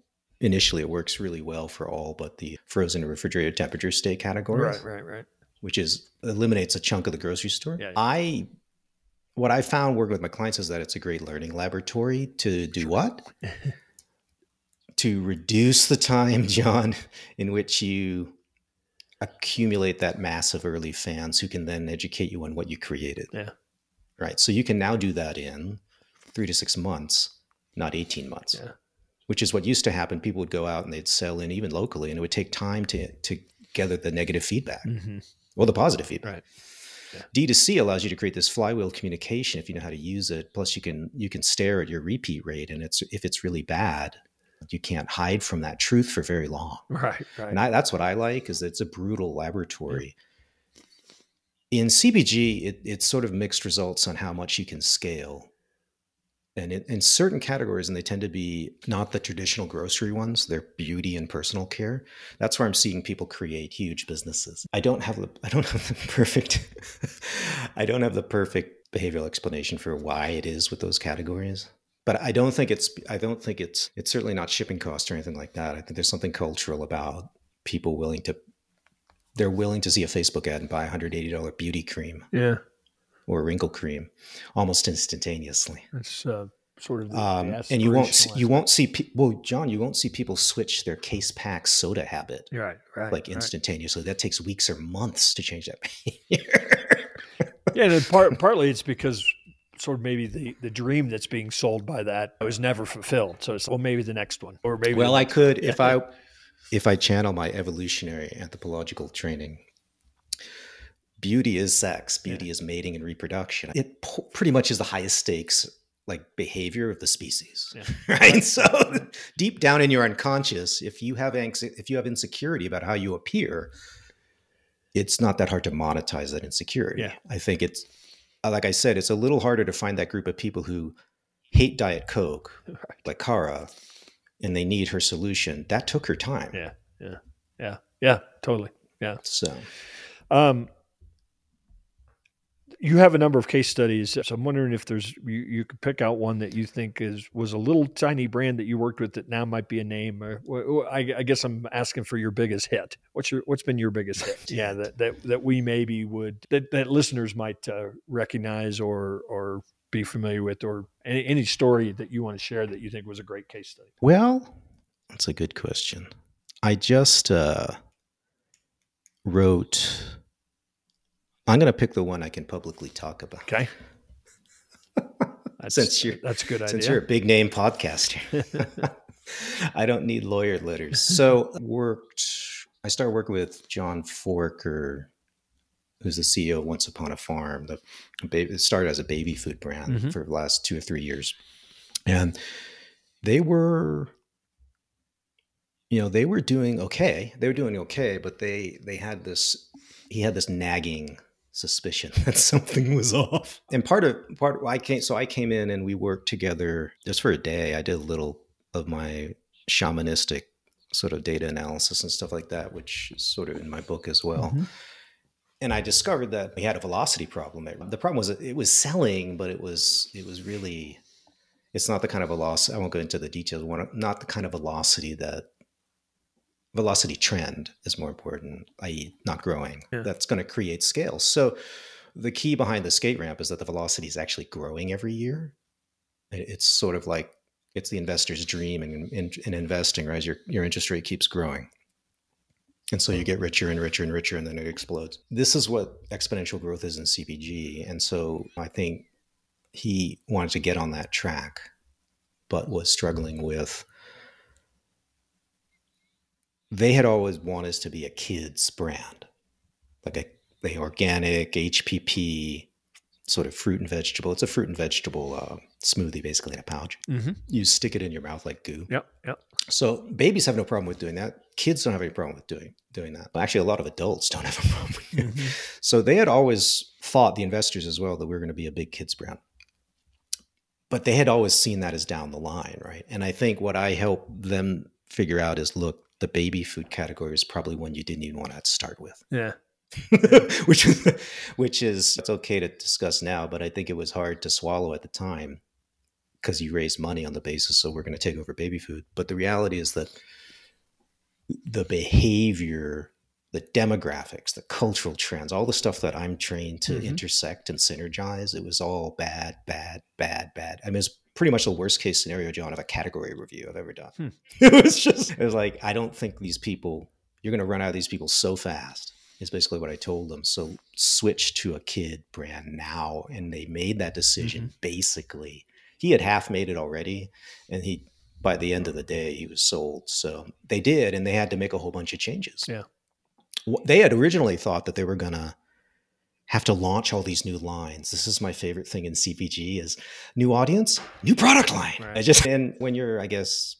Initially, 0.41 0.81
it 0.81 0.89
works 0.89 1.19
really 1.19 1.41
well 1.41 1.67
for 1.67 1.89
all, 1.89 2.13
but 2.13 2.37
the 2.39 2.59
frozen 2.65 3.01
and 3.01 3.09
refrigerated 3.09 3.55
temperature 3.55 3.91
stay 3.91 4.15
categories, 4.15 4.83
right, 4.83 4.95
right, 4.95 5.05
right, 5.05 5.25
which 5.61 5.77
is 5.77 6.09
eliminates 6.23 6.75
a 6.75 6.79
chunk 6.79 7.07
of 7.07 7.13
the 7.13 7.17
grocery 7.17 7.49
store. 7.49 7.77
Yeah, 7.79 7.87
yeah. 7.87 7.93
I 7.95 8.47
what 9.35 9.51
I 9.51 9.61
found 9.61 9.95
working 9.95 10.11
with 10.11 10.21
my 10.21 10.27
clients 10.27 10.59
is 10.59 10.67
that 10.67 10.81
it's 10.81 10.95
a 10.95 10.99
great 10.99 11.21
learning 11.21 11.53
laboratory 11.53 12.27
to 12.39 12.67
do 12.67 12.87
what? 12.87 13.31
to 14.97 15.23
reduce 15.23 15.87
the 15.87 15.95
time, 15.95 16.47
John, 16.47 16.95
in 17.37 17.51
which 17.51 17.81
you 17.81 18.33
accumulate 19.21 19.99
that 19.99 20.19
mass 20.19 20.53
of 20.53 20.65
early 20.65 20.91
fans 20.91 21.39
who 21.39 21.47
can 21.47 21.65
then 21.65 21.87
educate 21.87 22.31
you 22.31 22.43
on 22.43 22.55
what 22.55 22.69
you 22.69 22.77
created. 22.77 23.27
Yeah 23.31 23.51
right? 24.21 24.39
So 24.39 24.53
you 24.53 24.63
can 24.63 24.77
now 24.77 24.95
do 24.95 25.11
that 25.13 25.37
in 25.37 25.79
three 26.33 26.45
to 26.45 26.53
six 26.53 26.77
months, 26.77 27.39
not 27.75 27.95
18 27.95 28.29
months, 28.29 28.55
yeah. 28.57 28.71
Which 29.31 29.41
is 29.41 29.53
what 29.53 29.63
used 29.63 29.85
to 29.85 29.91
happen. 29.91 30.19
People 30.19 30.41
would 30.41 30.49
go 30.49 30.67
out 30.67 30.83
and 30.83 30.91
they'd 30.91 31.07
sell 31.07 31.39
in 31.39 31.51
even 31.51 31.71
locally, 31.71 32.11
and 32.11 32.17
it 32.17 32.19
would 32.19 32.31
take 32.31 32.51
time 32.51 32.83
to, 32.83 33.09
to 33.09 33.39
gather 33.73 33.95
the 33.95 34.11
negative 34.11 34.43
feedback 34.43 34.85
mm-hmm. 34.85 35.19
or 35.55 35.65
the 35.65 35.71
positive 35.71 36.05
feedback. 36.05 36.33
Right. 36.33 36.43
Yeah. 37.13 37.45
D2C 37.47 37.79
allows 37.79 38.03
you 38.03 38.09
to 38.09 38.17
create 38.17 38.33
this 38.33 38.49
flywheel 38.49 38.91
communication 38.91 39.61
if 39.61 39.69
you 39.69 39.75
know 39.75 39.79
how 39.79 39.89
to 39.89 39.95
use 39.95 40.31
it. 40.31 40.53
Plus, 40.53 40.75
you 40.75 40.81
can 40.81 41.09
you 41.15 41.29
can 41.29 41.43
stare 41.43 41.81
at 41.81 41.87
your 41.87 42.01
repeat 42.01 42.45
rate, 42.45 42.69
and 42.69 42.83
it's 42.83 43.01
if 43.03 43.23
it's 43.23 43.41
really 43.41 43.61
bad, 43.61 44.17
you 44.67 44.81
can't 44.81 45.09
hide 45.09 45.43
from 45.43 45.61
that 45.61 45.79
truth 45.79 46.09
for 46.11 46.23
very 46.23 46.49
long. 46.49 46.79
Right, 46.89 47.25
right. 47.37 47.47
And 47.51 47.57
I, 47.57 47.69
that's 47.69 47.93
what 47.93 48.01
I 48.01 48.15
like 48.15 48.49
is 48.49 48.61
it's 48.61 48.81
a 48.81 48.85
brutal 48.85 49.33
laboratory. 49.33 50.17
Yeah 50.17 50.23
in 51.71 51.87
CPG, 51.87 52.65
it, 52.65 52.81
it's 52.83 53.05
sort 53.05 53.23
of 53.23 53.31
mixed 53.31 53.63
results 53.63 54.05
on 54.07 54.17
how 54.17 54.33
much 54.33 54.59
you 54.59 54.65
can 54.65 54.81
scale. 54.81 55.50
And 56.57 56.73
in, 56.73 56.83
in 56.89 57.01
certain 57.01 57.39
categories, 57.39 57.87
and 57.87 57.95
they 57.95 58.01
tend 58.01 58.21
to 58.21 58.29
be 58.29 58.71
not 58.85 59.13
the 59.13 59.19
traditional 59.19 59.67
grocery 59.67 60.11
ones, 60.11 60.47
they're 60.47 60.67
beauty 60.77 61.15
and 61.15 61.29
personal 61.29 61.65
care. 61.65 62.03
That's 62.39 62.59
where 62.59 62.67
I'm 62.67 62.73
seeing 62.73 63.01
people 63.01 63.25
create 63.25 63.73
huge 63.73 64.05
businesses. 64.05 64.65
I 64.73 64.81
don't 64.81 65.01
have 65.03 65.15
the 65.15 65.29
I 65.43 65.49
don't 65.49 65.65
have 65.69 65.87
the 65.87 66.11
perfect 66.11 66.67
I 67.75 67.85
don't 67.85 68.01
have 68.01 68.15
the 68.15 68.23
perfect 68.23 68.91
behavioral 68.91 69.25
explanation 69.25 69.77
for 69.77 69.95
why 69.95 70.27
it 70.27 70.45
is 70.45 70.69
with 70.69 70.81
those 70.81 70.99
categories 70.99 71.69
but 72.05 72.21
I 72.21 72.31
don't 72.31 72.53
think 72.53 72.71
it's 72.71 72.89
I 73.09 73.17
don't 73.17 73.41
think 73.41 73.61
it's 73.61 73.91
it's 73.95 74.11
certainly 74.11 74.33
not 74.33 74.49
shipping 74.49 74.79
costs 74.79 75.09
or 75.11 75.13
anything 75.13 75.37
like 75.37 75.53
that. 75.53 75.75
I 75.75 75.81
think 75.81 75.95
there's 75.95 76.09
something 76.09 76.31
cultural 76.31 76.83
about 76.83 77.29
people 77.63 77.97
willing 77.97 78.21
to 78.23 78.35
they're 79.35 79.49
willing 79.49 79.81
to 79.81 79.91
see 79.91 80.03
a 80.03 80.07
Facebook 80.07 80.47
ad 80.47 80.61
and 80.61 80.69
buy 80.69 80.85
a 80.85 80.89
hundred 80.89 81.13
eighty 81.13 81.29
dollar 81.29 81.51
beauty 81.51 81.83
cream, 81.83 82.25
yeah, 82.31 82.55
or 83.27 83.43
wrinkle 83.43 83.69
cream, 83.69 84.09
almost 84.55 84.87
instantaneously. 84.87 85.83
That's 85.93 86.25
uh, 86.25 86.47
sort 86.79 87.03
of, 87.03 87.13
um, 87.13 87.61
and 87.69 87.81
you 87.81 87.91
won't 87.91 88.27
you 88.35 88.47
won't 88.47 88.69
see 88.69 88.87
pe- 88.87 89.09
well, 89.15 89.39
John, 89.43 89.69
you 89.69 89.79
won't 89.79 89.95
see 89.95 90.09
people 90.09 90.35
switch 90.35 90.85
their 90.85 90.95
case 90.95 91.31
pack 91.31 91.67
soda 91.67 92.03
habit, 92.05 92.49
right, 92.51 92.77
right, 92.95 93.11
like 93.11 93.29
instantaneously. 93.29 94.01
Right. 94.01 94.07
That 94.07 94.19
takes 94.19 94.41
weeks 94.41 94.69
or 94.69 94.75
months 94.75 95.33
to 95.35 95.41
change 95.41 95.67
that 95.67 95.79
yeah, 97.75 97.85
and 97.85 98.05
part, 98.07 98.37
partly 98.39 98.69
it's 98.69 98.81
because 98.81 99.25
sort 99.77 99.97
of 99.97 100.03
maybe 100.03 100.27
the, 100.27 100.55
the 100.61 100.69
dream 100.69 101.09
that's 101.09 101.27
being 101.27 101.49
sold 101.49 101.85
by 101.85 102.03
that 102.03 102.35
was 102.41 102.59
never 102.59 102.85
fulfilled. 102.85 103.37
So 103.39 103.55
it's 103.55 103.67
well, 103.67 103.77
maybe 103.77 104.03
the 104.03 104.13
next 104.13 104.43
one, 104.43 104.57
or 104.63 104.77
maybe. 104.77 104.95
Well, 104.95 105.15
I 105.15 105.25
could 105.25 105.59
if 105.59 105.79
I 105.79 106.01
if 106.71 106.87
I 106.87 106.95
channel 106.95 107.33
my 107.33 107.49
evolutionary 107.51 108.35
anthropological 108.39 109.09
training, 109.09 109.59
beauty 111.21 111.57
is 111.57 111.75
sex, 111.75 112.17
beauty 112.17 112.45
yeah. 112.47 112.51
is 112.51 112.61
mating 112.61 112.95
and 112.95 113.03
reproduction. 113.05 113.71
It 113.75 114.01
po- 114.01 114.23
pretty 114.33 114.51
much 114.51 114.71
is 114.71 114.77
the 114.79 114.83
highest 114.83 115.17
stakes 115.17 115.69
like 116.07 116.35
behavior 116.35 116.89
of 116.89 116.99
the 116.99 117.07
species, 117.07 117.73
yeah. 117.75 117.83
right? 118.19 118.43
So 118.43 118.63
deep 119.37 119.59
down 119.59 119.81
in 119.81 119.91
your 119.91 120.03
unconscious, 120.03 120.81
if 120.81 121.01
you 121.01 121.15
have 121.15 121.35
anxiety, 121.35 121.75
if 121.77 121.89
you 121.89 121.95
have 121.97 122.07
insecurity 122.07 122.65
about 122.65 122.83
how 122.83 122.93
you 122.93 123.13
appear, 123.13 123.71
it's 124.93 125.21
not 125.21 125.37
that 125.37 125.49
hard 125.49 125.63
to 125.65 125.71
monetize 125.71 126.31
that 126.33 126.43
insecurity. 126.43 127.03
Yeah. 127.03 127.13
I 127.29 127.37
think 127.37 127.61
it's 127.61 127.85
like 128.43 128.65
I 128.65 128.71
said, 128.71 128.97
it's 128.97 129.11
a 129.11 129.15
little 129.15 129.39
harder 129.39 129.63
to 129.63 129.71
find 129.71 129.97
that 129.99 130.09
group 130.09 130.27
of 130.27 130.35
people 130.35 130.63
who 130.63 130.95
hate 131.51 131.77
Diet 131.77 132.07
Coke, 132.07 132.51
Right. 132.67 132.77
like 133.05 133.19
Kara, 133.19 133.69
and 134.41 134.55
they 134.55 134.65
need 134.65 134.87
her 134.89 134.99
solution. 134.99 135.65
That 135.69 135.85
took 135.85 136.07
her 136.07 136.15
time. 136.15 136.49
Yeah. 136.53 136.71
Yeah. 136.99 137.15
Yeah. 137.59 137.77
Yeah. 138.01 138.19
Totally. 138.41 138.71
Yeah. 138.99 139.17
So 139.21 139.53
Um, 140.31 140.67
you 142.83 142.97
have 142.97 143.13
a 143.13 143.17
number 143.19 143.37
of 143.37 143.47
case 143.47 143.69
studies, 143.69 144.17
so 144.23 144.33
I'm 144.33 144.43
wondering 144.43 144.73
if 144.73 144.85
there's 144.85 145.15
you, 145.17 145.39
you 145.39 145.65
could 145.65 145.79
pick 145.81 146.01
out 146.01 146.17
one 146.17 146.39
that 146.39 146.55
you 146.55 146.65
think 146.65 146.99
is 146.99 147.29
was 147.31 147.53
a 147.53 147.57
little 147.57 147.85
tiny 147.85 148.25
brand 148.25 148.57
that 148.57 148.65
you 148.65 148.79
worked 148.79 148.99
with 148.99 149.13
that 149.13 149.29
now 149.29 149.45
might 149.45 149.69
be 149.69 149.79
a 149.79 149.83
name. 149.83 150.23
Or, 150.23 150.41
or- 150.47 150.91
I, 150.91 151.13
I 151.19 151.23
guess 151.23 151.43
I'm 151.43 151.67
asking 151.71 152.05
for 152.05 152.17
your 152.17 152.31
biggest 152.31 152.67
hit. 152.67 152.97
What's 153.13 153.31
your 153.31 153.43
what's 153.45 153.61
been 153.61 153.77
your 153.77 153.91
biggest 153.91 154.25
hit? 154.25 154.39
Yeah, 154.49 154.73
that 154.73 154.97
that, 154.97 155.21
that 155.23 155.43
we 155.43 155.61
maybe 155.61 156.05
would 156.05 156.43
that, 156.49 156.71
that 156.71 156.87
listeners 156.87 157.35
might 157.35 157.67
uh, 157.69 157.89
recognize 158.07 158.79
or 158.79 159.21
or 159.29 159.61
be 159.91 160.03
familiar 160.03 160.41
with, 160.41 160.63
or 160.63 160.85
any, 161.05 161.25
any 161.27 161.45
story 161.45 161.91
that 161.91 162.11
you 162.11 162.23
want 162.23 162.37
to 162.37 162.43
share 162.43 162.65
that 162.65 162.79
you 162.79 162.89
think 162.89 163.05
was 163.05 163.19
a 163.19 163.23
great 163.23 163.47
case 163.47 163.69
study. 163.69 163.89
Well, 164.01 164.55
that's 165.09 165.27
a 165.27 165.33
good 165.33 165.53
question. 165.53 166.07
I 166.63 166.75
just 166.75 167.29
uh, 167.29 167.67
wrote. 169.23 170.17
I'm 171.47 171.59
going 171.59 171.71
to 171.71 171.77
pick 171.77 171.93
the 171.93 172.03
one 172.03 172.23
I 172.23 172.29
can 172.29 172.45
publicly 172.45 172.89
talk 172.89 173.23
about. 173.23 173.41
Okay. 173.43 173.67
That's, 175.59 175.75
Since 175.75 176.03
you're- 176.03 176.19
that's 176.23 176.43
a 176.43 176.45
good 176.47 176.59
Since 176.59 176.69
idea. 176.71 176.81
Since 176.81 176.87
you're 176.89 176.97
a 176.99 177.07
big 177.07 177.25
name 177.25 177.49
podcaster, 177.49 178.19
I 179.75 179.85
don't 179.85 180.05
need 180.05 180.23
lawyer 180.23 180.57
letters. 180.59 180.99
So 181.01 181.51
worked. 181.61 182.23
I 182.83 182.87
started 182.87 183.11
working 183.11 183.33
with 183.33 183.67
John 183.69 184.01
Foraker, 184.01 185.05
who's 186.01 186.15
the 186.15 186.23
CEO 186.23 186.57
of 186.59 186.65
Once 186.65 186.87
Upon 186.87 187.11
a 187.11 187.15
Farm. 187.17 187.67
The 187.67 187.79
baby, 188.27 188.55
it 188.55 188.59
started 188.59 188.89
as 188.89 188.97
a 188.97 189.03
baby 189.03 189.35
food 189.35 189.59
brand 189.59 189.93
Mhm. 189.99 190.11
for 190.13 190.23
the 190.23 190.31
last 190.31 190.65
two 190.65 190.77
or 190.77 190.81
three 190.81 191.03
years, 191.03 191.35
and 192.07 192.39
they 193.21 193.39
were, 193.39 194.09
you 195.91 196.01
know, 196.01 196.09
they 196.09 196.25
were 196.25 196.41
doing 196.41 196.79
okay. 196.81 197.33
They 197.37 197.45
were 197.45 197.53
doing 197.53 197.77
okay, 197.77 198.17
but 198.17 198.39
they 198.39 198.79
they 198.83 198.95
had 198.95 199.25
this. 199.25 199.69
He 200.09 200.21
had 200.21 200.33
this 200.33 200.49
nagging 200.49 201.19
suspicion 201.61 202.11
that 202.25 202.37
something 202.37 202.95
was 202.95 203.13
off. 203.13 203.61
And 203.71 203.85
part 203.85 204.03
of 204.03 204.15
part 204.37 204.59
I 204.67 204.77
came 204.77 205.01
so 205.01 205.15
I 205.15 205.25
came 205.25 205.51
in 205.51 205.69
and 205.69 205.85
we 205.85 205.95
worked 205.95 206.27
together 206.27 206.93
just 207.05 207.21
for 207.21 207.31
a 207.31 207.37
day. 207.37 207.75
I 207.75 207.81
did 207.81 207.95
a 207.95 207.97
little 208.11 208.41
of 208.73 208.87
my 208.87 209.35
shamanistic 209.69 210.43
sort 210.93 211.13
of 211.13 211.23
data 211.23 211.47
analysis 211.47 212.01
and 212.03 212.11
stuff 212.11 212.31
like 212.33 212.49
that, 212.49 212.73
which 212.73 213.13
is 213.15 213.23
sort 213.23 213.47
of 213.49 213.57
in 213.57 213.69
my 213.69 213.79
book 213.81 214.07
as 214.09 214.23
well. 214.23 214.51
Mhm. 214.53 214.67
And 215.61 215.71
I 215.73 215.79
discovered 215.79 216.31
that 216.31 216.53
we 216.55 216.63
had 216.63 216.75
a 216.75 216.79
velocity 216.79 217.27
problem. 217.27 217.65
The 217.89 217.97
problem 217.97 218.17
was 218.17 218.29
it 218.29 218.55
was 218.55 218.71
selling, 218.71 219.37
but 219.37 219.49
it 219.51 219.61
was 219.61 220.09
it 220.13 220.25
was 220.25 220.41
really 220.41 220.99
it's 221.73 221.87
not 221.87 222.01
the 222.01 222.07
kind 222.09 222.23
of 222.23 222.29
velocity. 222.29 222.75
I 222.75 222.79
won't 222.79 222.91
go 222.91 222.99
into 222.99 223.17
the 223.19 223.29
details. 223.29 223.63
one- 223.63 223.87
Not 223.93 224.19
the 224.19 224.25
kind 224.25 224.45
of 224.45 224.51
velocity 224.51 225.13
that 225.15 225.50
velocity 226.75 227.15
trend 227.15 227.71
is 227.85 227.97
more 227.97 228.09
important, 228.09 228.69
i.e., 228.81 229.15
not 229.25 229.41
growing. 229.41 229.83
Yeah. 229.91 230.01
That's 230.01 230.25
going 230.25 230.37
to 230.37 230.43
create 230.43 230.83
scale. 230.83 231.19
So 231.19 231.57
the 232.15 232.31
key 232.31 232.55
behind 232.55 232.85
the 232.85 232.91
skate 232.91 233.19
ramp 233.19 233.41
is 233.41 233.49
that 233.49 233.59
the 233.59 233.65
velocity 233.65 234.07
is 234.07 234.17
actually 234.17 234.45
growing 234.45 234.91
every 234.91 235.13
year. 235.13 235.53
It's 236.31 236.65
sort 236.65 236.95
of 236.95 237.07
like 237.07 237.31
it's 237.75 237.89
the 237.89 237.97
investor's 237.97 238.45
dream 238.45 238.83
in, 238.83 239.09
in, 239.11 239.31
in 239.45 239.53
investing, 239.53 240.05
right? 240.05 240.25
Your 240.25 240.37
your 240.47 240.63
interest 240.63 240.89
rate 240.89 241.03
keeps 241.03 241.27
growing. 241.27 241.69
And 242.91 243.01
so 243.01 243.13
you 243.13 243.23
get 243.23 243.39
richer 243.39 243.69
and 243.69 243.79
richer 243.79 244.03
and 244.03 244.11
richer, 244.11 244.37
and 244.37 244.45
then 244.45 244.57
it 244.57 244.67
explodes. 244.67 245.19
This 245.29 245.55
is 245.55 245.69
what 245.69 246.03
exponential 246.09 246.59
growth 246.59 246.83
is 246.83 246.97
in 246.97 247.05
CPG. 247.05 247.89
And 247.89 248.01
so 248.01 248.45
I 248.57 248.67
think 248.67 249.05
he 249.71 250.19
wanted 250.27 250.51
to 250.51 250.59
get 250.59 250.75
on 250.75 250.91
that 250.91 251.13
track, 251.13 251.61
but 252.49 252.69
was 252.69 252.91
struggling 252.91 253.41
with. 253.41 253.85
They 256.71 256.93
had 256.93 257.05
always 257.05 257.37
wanted 257.39 257.69
us 257.69 257.79
to 257.79 257.89
be 257.89 258.05
a 258.05 258.09
kids 258.09 258.69
brand, 258.69 259.25
like 260.05 260.17
a 260.17 260.25
the 260.61 260.77
organic 260.77 261.53
HPP 261.53 262.67
sort 263.27 263.47
of 263.47 263.55
fruit 263.55 263.79
and 263.79 263.89
vegetable. 263.89 264.31
It's 264.31 264.43
a 264.43 264.47
fruit 264.47 264.67
and 264.67 264.77
vegetable 264.77 265.33
uh, 265.33 265.57
smoothie, 265.83 266.21
basically 266.21 266.53
in 266.53 266.59
a 266.59 266.63
pouch. 266.63 266.97
Mhm. 267.09 267.35
You 267.47 267.65
stick 267.65 267.95
it 267.95 268.01
in 268.01 268.11
your 268.11 268.21
mouth 268.21 268.45
like 268.45 268.63
goo. 268.63 268.85
Yep. 268.89 269.05
Yep. 269.25 269.39
So 269.69 270.07
babies 270.15 270.45
have 270.45 270.55
no 270.57 270.63
problem 270.63 270.85
with 270.85 270.99
doing 270.99 271.15
that. 271.15 271.39
Kids 271.55 271.83
don't 271.83 271.93
have 271.93 272.01
any 272.01 272.11
problem 272.11 272.35
with 272.35 272.47
doing 272.47 272.73
doing 272.93 273.13
that. 273.13 273.29
Actually, 273.35 273.61
a 273.61 273.65
lot 273.65 273.79
of 273.79 273.85
adults 273.85 274.29
don't 274.29 274.45
have 274.45 274.57
a 274.63 274.67
problem. 274.67 274.93
Mhm. 275.33 275.77
So 275.81 276.01
they 276.01 276.15
had 276.15 276.27
always 276.27 276.91
thought 277.01 277.35
the 277.35 277.43
investors 277.43 277.87
as 277.87 277.99
well 277.99 278.17
that 278.17 278.25
we 278.25 278.31
were 278.31 278.39
going 278.39 278.47
to 278.49 278.53
be 278.53 278.67
a 278.67 278.71
big 278.71 278.91
kids 278.91 279.13
brand. 279.15 279.39
But 280.89 281.05
they 281.05 281.15
had 281.15 281.27
always 281.29 281.53
seen 281.53 281.79
that 281.79 281.93
as 281.93 282.05
down 282.05 282.31
the 282.31 282.37
line, 282.39 282.79
right? 282.83 283.05
And 283.09 283.23
I 283.23 283.31
think 283.31 283.61
what 283.61 283.75
I 283.77 283.91
help 283.91 284.27
them 284.29 284.89
figure 285.09 285.39
out 285.39 285.57
is 285.57 285.75
look, 285.75 286.03
the 286.21 286.27
baby 286.29 286.63
food 286.63 286.89
category 286.89 287.33
is 287.33 287.43
probably 287.43 287.75
one 287.75 287.93
you 287.93 288.03
didn't 288.03 288.23
even 288.23 288.39
want 288.39 288.51
to 288.53 288.61
start 288.63 288.99
with. 289.01 289.21
Yeah. 289.29 289.53
which 290.67 290.85
is 290.85 291.05
which 291.57 291.83
is 291.83 292.17
it's 292.17 292.29
okay 292.29 292.61
to 292.61 292.69
discuss 292.69 293.21
now, 293.21 293.45
but 293.45 293.61
I 293.61 293.67
think 293.67 293.89
it 293.89 293.97
was 293.97 294.11
hard 294.11 294.41
to 294.43 294.49
swallow 294.49 294.93
at 294.93 295.01
the 295.01 295.09
time 295.09 295.59
because 296.39 296.61
you 296.61 296.71
raised 296.73 296.97
money 296.97 297.25
on 297.25 297.33
the 297.33 297.41
basis 297.41 297.77
so 297.77 297.91
we're 297.91 298.03
going 298.03 298.17
to 298.17 298.19
take 298.31 298.37
over 298.37 298.53
baby 298.53 298.79
food. 298.79 299.03
But 299.15 299.27
the 299.27 299.35
reality 299.35 299.79
is 299.79 299.91
that 299.93 300.09
the 301.65 301.83
behavior, 301.83 303.11
the 303.51 303.61
demographics, 303.73 304.53
the 304.53 304.61
cultural 304.61 305.15
trends, 305.15 305.51
all 305.51 305.65
the 305.65 305.73
stuff 305.73 305.99
that 305.99 306.15
I'm 306.15 306.37
trained 306.37 306.81
to 306.83 306.93
Mhm. 306.93 307.03
intersect 307.03 307.69
and 307.69 307.77
synergize, 307.77 308.55
it 308.55 308.63
was 308.63 308.79
all 308.79 309.15
bad, 309.17 309.57
bad, 309.67 310.03
bad, 310.17 310.51
bad. 310.55 310.79
I 310.85 310.87
mean, 310.89 310.97
it's 310.99 311.09
pretty 311.35 311.51
much 311.51 311.65
the 311.65 311.71
worst 311.71 312.01
case 312.01 312.21
scenario, 312.21 312.51
John, 312.51 312.73
of 312.73 312.79
a 312.79 312.83
category 312.83 313.33
review 313.33 313.67
I've 313.69 313.75
ever 313.75 313.93
done. 313.93 314.11
Hmm. 314.17 314.27
It 314.61 314.83
was 314.83 315.01
just, 315.01 315.31
it 315.31 315.39
was 315.39 315.53
like, 315.53 315.83
I 315.83 315.93
don't 315.93 316.15
think 316.15 316.39
these 316.39 316.57
people, 316.57 317.11
you're 317.41 317.51
going 317.51 317.59
to 317.59 317.65
run 317.65 317.81
out 317.81 317.87
of 317.87 317.93
these 317.93 318.07
people 318.07 318.27
so 318.27 318.55
fast. 318.55 319.13
Is 319.39 319.49
basically 319.49 319.79
what 319.79 319.89
I 319.89 319.95
told 319.95 320.29
them. 320.29 320.43
So 320.43 320.75
switch 320.95 321.55
to 321.55 321.73
a 321.73 321.79
kid 321.79 322.23
brand 322.31 322.67
now. 322.73 323.25
And 323.31 323.51
they 323.51 323.65
made 323.65 323.97
that 323.97 324.13
decision 324.13 324.73
basically. 324.81 325.65
He 325.97 326.11
had 326.11 326.21
half 326.21 326.51
made 326.51 326.69
it 326.69 326.77
already. 326.77 327.31
And 327.67 327.83
he, 327.83 328.05
by 328.39 328.55
the 328.57 328.71
end 328.71 328.87
of 328.87 328.93
the 328.93 329.01
day, 329.01 329.33
he 329.33 329.47
was 329.47 329.63
sold. 329.63 330.03
So 330.09 330.45
they 330.67 330.79
did. 330.79 331.15
And 331.15 331.25
they 331.25 331.31
had 331.31 331.49
to 331.49 331.57
make 331.57 331.73
a 331.73 331.79
whole 331.79 331.89
bunch 331.89 332.13
of 332.13 332.19
changes. 332.19 332.65
Yeah. 332.67 332.83
They 333.85 333.97
had 333.97 334.13
originally 334.13 334.57
thought 334.57 334.85
that 334.85 334.93
they 334.93 335.05
were 335.05 335.15
going 335.15 335.33
to 335.33 335.55
have 336.51 336.65
to 336.65 336.73
launch 336.73 337.13
all 337.13 337.23
these 337.23 337.45
new 337.45 337.57
lines. 337.57 338.11
This 338.11 338.27
is 338.27 338.41
my 338.41 338.51
favorite 338.51 338.85
thing 338.87 339.05
in 339.05 339.13
CPG 339.13 339.81
is 339.81 339.95
new 340.35 340.53
audience, 340.53 340.99
new 341.23 341.33
product 341.33 341.71
line. 341.71 341.93
Right. 342.01 342.17
I 342.17 342.21
just 342.21 342.45
and 342.45 342.73
when 342.79 342.93
you're, 342.93 343.21
I 343.21 343.27
guess, 343.27 343.77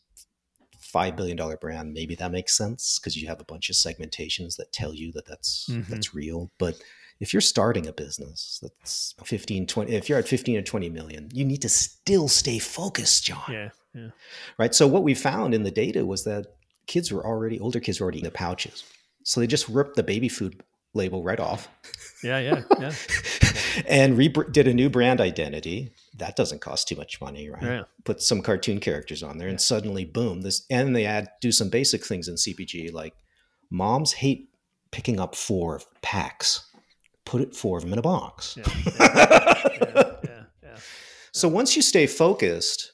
five 0.80 1.18
billion 1.18 1.36
dollar 1.36 1.58
brand, 1.58 1.94
maybe 1.94 2.16
that 2.16 2.32
makes 2.32 2.56
sense 2.58 2.98
because 2.98 3.18
you 3.18 3.28
have 3.28 3.42
a 3.42 3.46
bunch 3.46 3.70
of 3.70 3.76
segmentations 3.76 4.56
that 4.56 4.72
tell 4.72 4.94
you 4.94 5.12
that 5.14 5.26
that's 5.28 5.68
Mhm. 5.70 5.88
that's 5.90 6.14
real. 6.16 6.50
But 6.60 6.76
if 7.20 7.34
you're 7.34 7.42
starting 7.42 7.88
a 7.88 7.94
business 7.94 8.60
that's 8.62 9.16
15, 9.26 9.68
20, 9.68 9.92
if 9.94 10.08
you're 10.08 10.18
at 10.18 10.28
15 10.28 10.58
or 10.58 10.62
20 10.62 10.90
million, 10.90 11.30
you 11.34 11.44
need 11.44 11.62
to 11.64 11.70
still 11.70 12.28
stay 12.30 12.58
focused, 12.58 13.26
John 13.26 13.44
Yeah. 13.52 13.70
Yeah. 13.94 14.10
right? 14.58 14.74
So 14.74 14.88
what 14.88 15.04
we 15.04 15.14
found 15.14 15.54
in 15.54 15.64
the 15.64 15.72
data 15.72 16.06
was 16.06 16.24
that 16.24 16.46
kids 16.88 17.12
were 17.12 17.26
already 17.26 17.60
older 17.60 17.82
kids 17.82 18.00
were 18.00 18.06
already 18.06 18.20
in 18.20 18.26
the 18.26 18.32
pouches, 18.32 18.84
so 19.24 19.40
they 19.42 19.48
just 19.48 19.68
ripped 19.68 19.98
the 19.98 20.04
baby 20.04 20.30
food 20.30 20.64
label 20.94 21.24
right 21.24 21.40
off 21.40 21.70
Yeah. 22.24 22.40
Yeah. 22.40 22.62
Yeah. 22.80 22.94
and 23.88 24.18
re- 24.18 24.34
did 24.52 24.68
a 24.68 24.74
new 24.74 24.90
brand 24.90 25.22
identity. 25.22 25.92
That 26.18 26.36
doesn't 26.36 26.62
cost 26.62 26.88
too 26.88 26.96
much 26.96 27.20
money, 27.22 27.50
right? 27.50 27.64
Yeah. 27.64 27.84
Put 28.04 28.22
some 28.22 28.42
cartoon 28.42 28.80
characters 28.80 29.24
on 29.24 29.38
there, 29.38 29.48
and 29.48 29.60
suddenly, 29.60 30.06
boom! 30.06 30.42
This 30.42 30.66
and 30.70 30.96
they 30.96 31.06
add 31.06 31.30
do 31.42 31.52
some 31.52 31.70
basic 31.70 32.06
things 32.06 32.28
in 32.28 32.36
CPG 32.36 32.92
like 32.94 33.14
moms 33.70 34.12
hate 34.14 34.50
picking 34.92 35.20
up 35.20 35.36
four 35.36 35.82
packs. 36.02 36.70
Put 37.26 37.42
it 37.42 37.56
four 37.56 37.78
of 37.78 37.84
them 37.84 37.94
in 37.94 38.00
a 38.00 38.02
box. 38.04 38.58
Yeah. 38.58 38.64
Yeah. 39.00 40.16
Yeah. 40.24 40.44
yeah. 40.64 40.78
So 41.34 41.48
once 41.48 41.78
you 41.78 41.82
stay 41.82 42.08
focused 42.08 42.92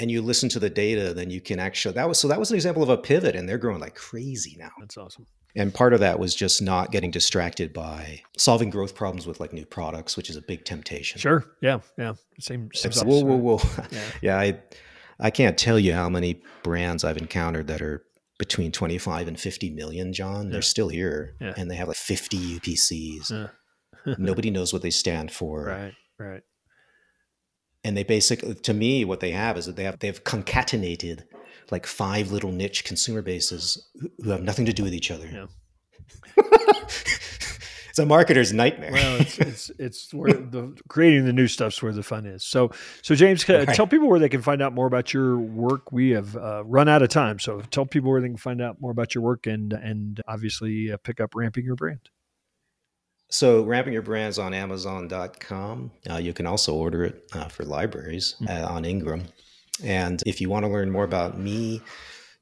and 0.00 0.10
you 0.10 0.22
listen 0.22 0.48
to 0.50 0.58
the 0.58 0.70
data, 0.70 1.14
then 1.14 1.30
you 1.30 1.40
can 1.40 1.58
actually 1.58 1.94
that 1.94 2.08
was 2.08 2.18
so 2.18 2.28
that 2.28 2.38
was 2.38 2.50
an 2.50 2.56
example 2.56 2.82
of 2.82 2.88
a 2.88 2.96
pivot 2.98 3.36
and 3.36 3.48
they're 3.48 3.58
growing 3.58 3.80
like 3.80 3.94
crazy 3.94 4.56
now. 4.58 4.70
That's 4.80 4.96
awesome. 4.96 5.26
And 5.56 5.72
part 5.72 5.92
of 5.92 6.00
that 6.00 6.18
was 6.18 6.34
just 6.34 6.60
not 6.60 6.90
getting 6.90 7.12
distracted 7.12 7.72
by 7.72 8.22
solving 8.36 8.70
growth 8.70 8.96
problems 8.96 9.24
with 9.24 9.38
like 9.38 9.52
new 9.52 9.64
products, 9.64 10.16
which 10.16 10.28
is 10.28 10.34
a 10.36 10.42
big 10.42 10.64
temptation. 10.64 11.20
Sure. 11.20 11.44
Yeah. 11.62 11.78
Yeah. 11.96 12.14
Same. 12.40 12.70
same 12.74 12.90
It's, 12.90 13.02
whoa, 13.04 13.24
whoa, 13.24 13.36
whoa. 13.36 13.60
Yeah. 13.92 14.00
Yeah, 14.22 14.38
I 14.38 14.60
I 15.20 15.30
can't 15.30 15.56
tell 15.56 15.78
you 15.78 15.92
how 15.92 16.08
many 16.08 16.42
brands 16.64 17.04
I've 17.04 17.18
encountered 17.18 17.68
that 17.68 17.80
are 17.82 18.04
between 18.36 18.72
25 18.72 19.28
and 19.28 19.38
50 19.38 19.70
million, 19.70 20.12
John. 20.12 20.46
Yeah. 20.46 20.52
They're 20.54 20.62
still 20.62 20.88
here 20.88 21.36
Yeah. 21.40 21.54
and 21.56 21.70
they 21.70 21.76
have 21.76 21.86
like 21.86 21.96
50 21.96 22.58
UPCs. 22.58 23.50
Nobody 24.18 24.50
knows 24.50 24.72
what 24.72 24.82
they 24.82 24.90
stand 24.90 25.30
for. 25.30 25.66
Right. 25.66 25.94
Right. 26.18 26.42
And 27.84 27.96
they 27.96 28.02
basically 28.02 28.54
to 28.54 28.74
me 28.74 29.04
what 29.04 29.20
they 29.20 29.30
have 29.30 29.56
is 29.56 29.66
that 29.66 29.76
they 29.76 29.84
have 29.84 29.98
they've 29.98 30.24
concatenated 30.24 31.24
like 31.70 31.86
five 31.86 32.32
little 32.32 32.52
niche 32.52 32.84
consumer 32.84 33.22
bases 33.22 33.88
who- 34.00 34.30
have 34.30 34.42
nothing 34.42 34.66
to 34.66 34.72
do 34.72 34.82
with 34.82 34.94
each 34.94 35.10
other 35.10 35.28
Yeah. 35.32 35.46
it's 37.94 37.98
a 38.00 38.04
marketer's 38.04 38.52
nightmare. 38.52 38.90
Well, 38.92 39.20
it's 39.20 39.38
it's, 39.38 39.70
it's 39.78 40.12
where 40.12 40.32
the 40.32 40.76
creating 40.88 41.26
the 41.26 41.32
new 41.32 41.46
stuff's 41.46 41.80
where 41.80 41.92
the 41.92 42.02
fun 42.02 42.26
is. 42.26 42.44
So 42.44 42.72
so 43.02 43.14
James, 43.14 43.48
right. 43.48 43.68
tell 43.68 43.86
people 43.86 44.08
where 44.08 44.18
they 44.18 44.28
can 44.28 44.42
find 44.42 44.60
out 44.60 44.72
more 44.74 44.86
about 44.86 45.14
your 45.14 45.38
work. 45.38 45.92
We 45.92 46.10
have 46.10 46.36
uh, 46.36 46.64
run 46.64 46.88
out 46.88 47.02
of 47.02 47.08
time, 47.08 47.38
so 47.38 47.60
tell 47.70 47.86
people 47.86 48.10
where 48.10 48.20
they 48.20 48.26
can 48.26 48.36
find 48.36 48.60
out 48.60 48.80
more 48.80 48.90
about 48.90 49.14
your 49.14 49.22
work 49.22 49.46
and 49.46 49.72
and 49.72 50.20
obviously 50.26 50.90
uh, 50.90 50.96
pick 51.04 51.20
up 51.20 51.34
ramping 51.36 51.64
your 51.64 51.76
brand. 51.76 52.00
So 53.34 53.64
ramping 53.64 53.92
your 53.92 54.02
brands 54.02 54.38
on 54.38 54.54
Amazon.com. 54.54 55.90
Uh, 56.08 56.18
you 56.18 56.32
can 56.32 56.46
also 56.46 56.72
order 56.72 57.02
it 57.02 57.24
uh, 57.32 57.48
for 57.48 57.64
libraries 57.64 58.36
mm-hmm. 58.40 58.72
on 58.72 58.84
Ingram. 58.84 59.24
And 59.82 60.22
if 60.24 60.40
you 60.40 60.48
want 60.48 60.64
to 60.66 60.70
learn 60.70 60.88
more 60.88 61.02
about 61.02 61.36
me, 61.36 61.72
you 61.72 61.82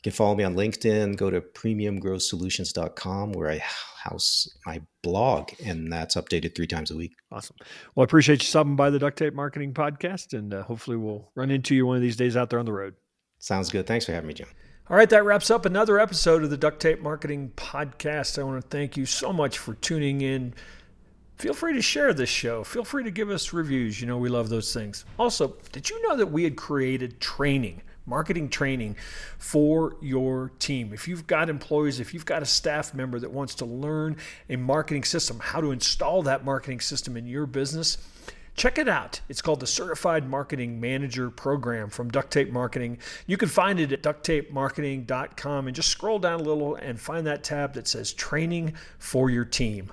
can 0.03 0.13
follow 0.13 0.35
me 0.35 0.45
on 0.45 0.55
LinkedIn, 0.55 1.17
go 1.17 1.31
to 1.31 1.41
premiumgrowthsolutions.com 1.41 3.33
where 3.33 3.51
I 3.51 3.63
house 4.03 4.47
my 4.67 4.83
blog, 5.03 5.53
and 5.65 5.91
that's 5.91 6.15
updated 6.15 6.55
three 6.55 6.67
times 6.67 6.91
a 6.91 6.97
week. 6.97 7.15
Awesome. 7.31 7.57
Well, 7.95 8.03
I 8.03 8.05
appreciate 8.05 8.43
you 8.43 8.47
stopping 8.47 8.77
by 8.77 8.91
the 8.91 8.99
Duct 8.99 9.17
Tape 9.17 9.33
Marketing 9.33 9.73
Podcast, 9.73 10.37
and 10.37 10.53
uh, 10.53 10.63
hopefully 10.63 10.99
we'll 10.99 11.31
run 11.35 11.51
into 11.51 11.75
you 11.75 11.87
one 11.87 11.97
of 11.97 12.03
these 12.03 12.17
days 12.17 12.37
out 12.37 12.51
there 12.51 12.59
on 12.59 12.67
the 12.67 12.73
road. 12.75 12.97
Sounds 13.39 13.71
good. 13.71 13.87
Thanks 13.87 14.05
for 14.05 14.13
having 14.13 14.29
me, 14.29 14.35
Jim. 14.35 14.49
All 14.91 14.97
right, 14.99 15.09
that 15.09 15.25
wraps 15.25 15.51
up 15.51 15.65
another 15.65 15.99
episode 15.99 16.45
of 16.45 16.51
the 16.51 16.59
Duct 16.59 16.81
Tape 16.81 17.01
Marketing 17.01 17.51
Podcast. 17.57 18.39
I 18.39 18.43
want 18.43 18.61
to 18.61 18.69
thank 18.69 18.99
you 18.99 19.07
so 19.07 19.33
much 19.33 19.57
for 19.57 19.73
tuning 19.77 20.21
in. 20.21 20.53
Feel 21.37 21.55
free 21.55 21.73
to 21.73 21.83
share 21.83 22.15
this 22.15 22.29
show. 22.29 22.63
Feel 22.63 22.85
free 22.85 23.05
to 23.05 23.11
give 23.11 23.31
us 23.31 23.53
reviews. 23.53 24.01
You 24.01 24.07
know, 24.07 24.19
we 24.19 24.29
love 24.29 24.49
those 24.49 24.73
things. 24.73 25.05
Also, 25.19 25.57
did 25.73 25.91
you 25.91 26.01
know 26.07 26.17
that 26.17 26.27
we 26.27 26.45
had 26.45 26.57
created 26.57 27.21
training? 27.21 27.83
marketing 28.07 28.49
training 28.49 28.97
for 29.39 29.97
your 30.01 30.51
team. 30.59 30.93
If 30.93 31.07
you've 31.07 31.27
got 31.27 31.49
employees, 31.49 32.01
if 32.01 32.13
you've 32.15 32.27
got 32.27 32.43
a 32.43 32.47
staff 32.47 32.95
member 32.95 33.19
that 33.19 33.31
wants 33.31 33.55
to 33.57 33.65
learn 33.65 34.17
a 34.49 34.57
marketing 34.57 35.05
system, 35.05 35.39
how 35.41 35.61
to 35.61 35.71
install 35.71 36.23
that 36.23 36.45
marketing 36.45 36.81
system 36.81 37.17
in 37.17 37.27
your 37.27 37.47
business, 37.47 37.99
check 38.55 38.79
it 38.79 38.89
out. 38.89 39.21
It's 39.29 39.43
called 39.43 39.61
the 39.61 39.67
Certified 39.67 40.29
Marketing 40.29 40.81
Manager 40.81 41.31
Program 41.31 41.91
from 41.91 42.11
Duct 42.11 42.33
Tape 42.33 42.51
Marketing. 42.51 42.99
You 43.27 43.37
can 43.37 43.49
find 43.49 43.81
it 43.81 43.93
at 43.93 44.03
ducttapemarketing.com 44.03 45.67
and 45.67 45.77
just 45.77 45.89
scroll 45.89 46.19
down 46.19 46.41
a 46.41 46.43
little 46.43 46.75
and 46.75 47.01
find 47.01 47.27
that 47.27 47.45
tab 47.45 47.75
that 47.75 47.87
says 47.87 48.13
Training 48.13 48.75
for 48.99 49.31
Your 49.31 49.45
Team. 49.45 49.93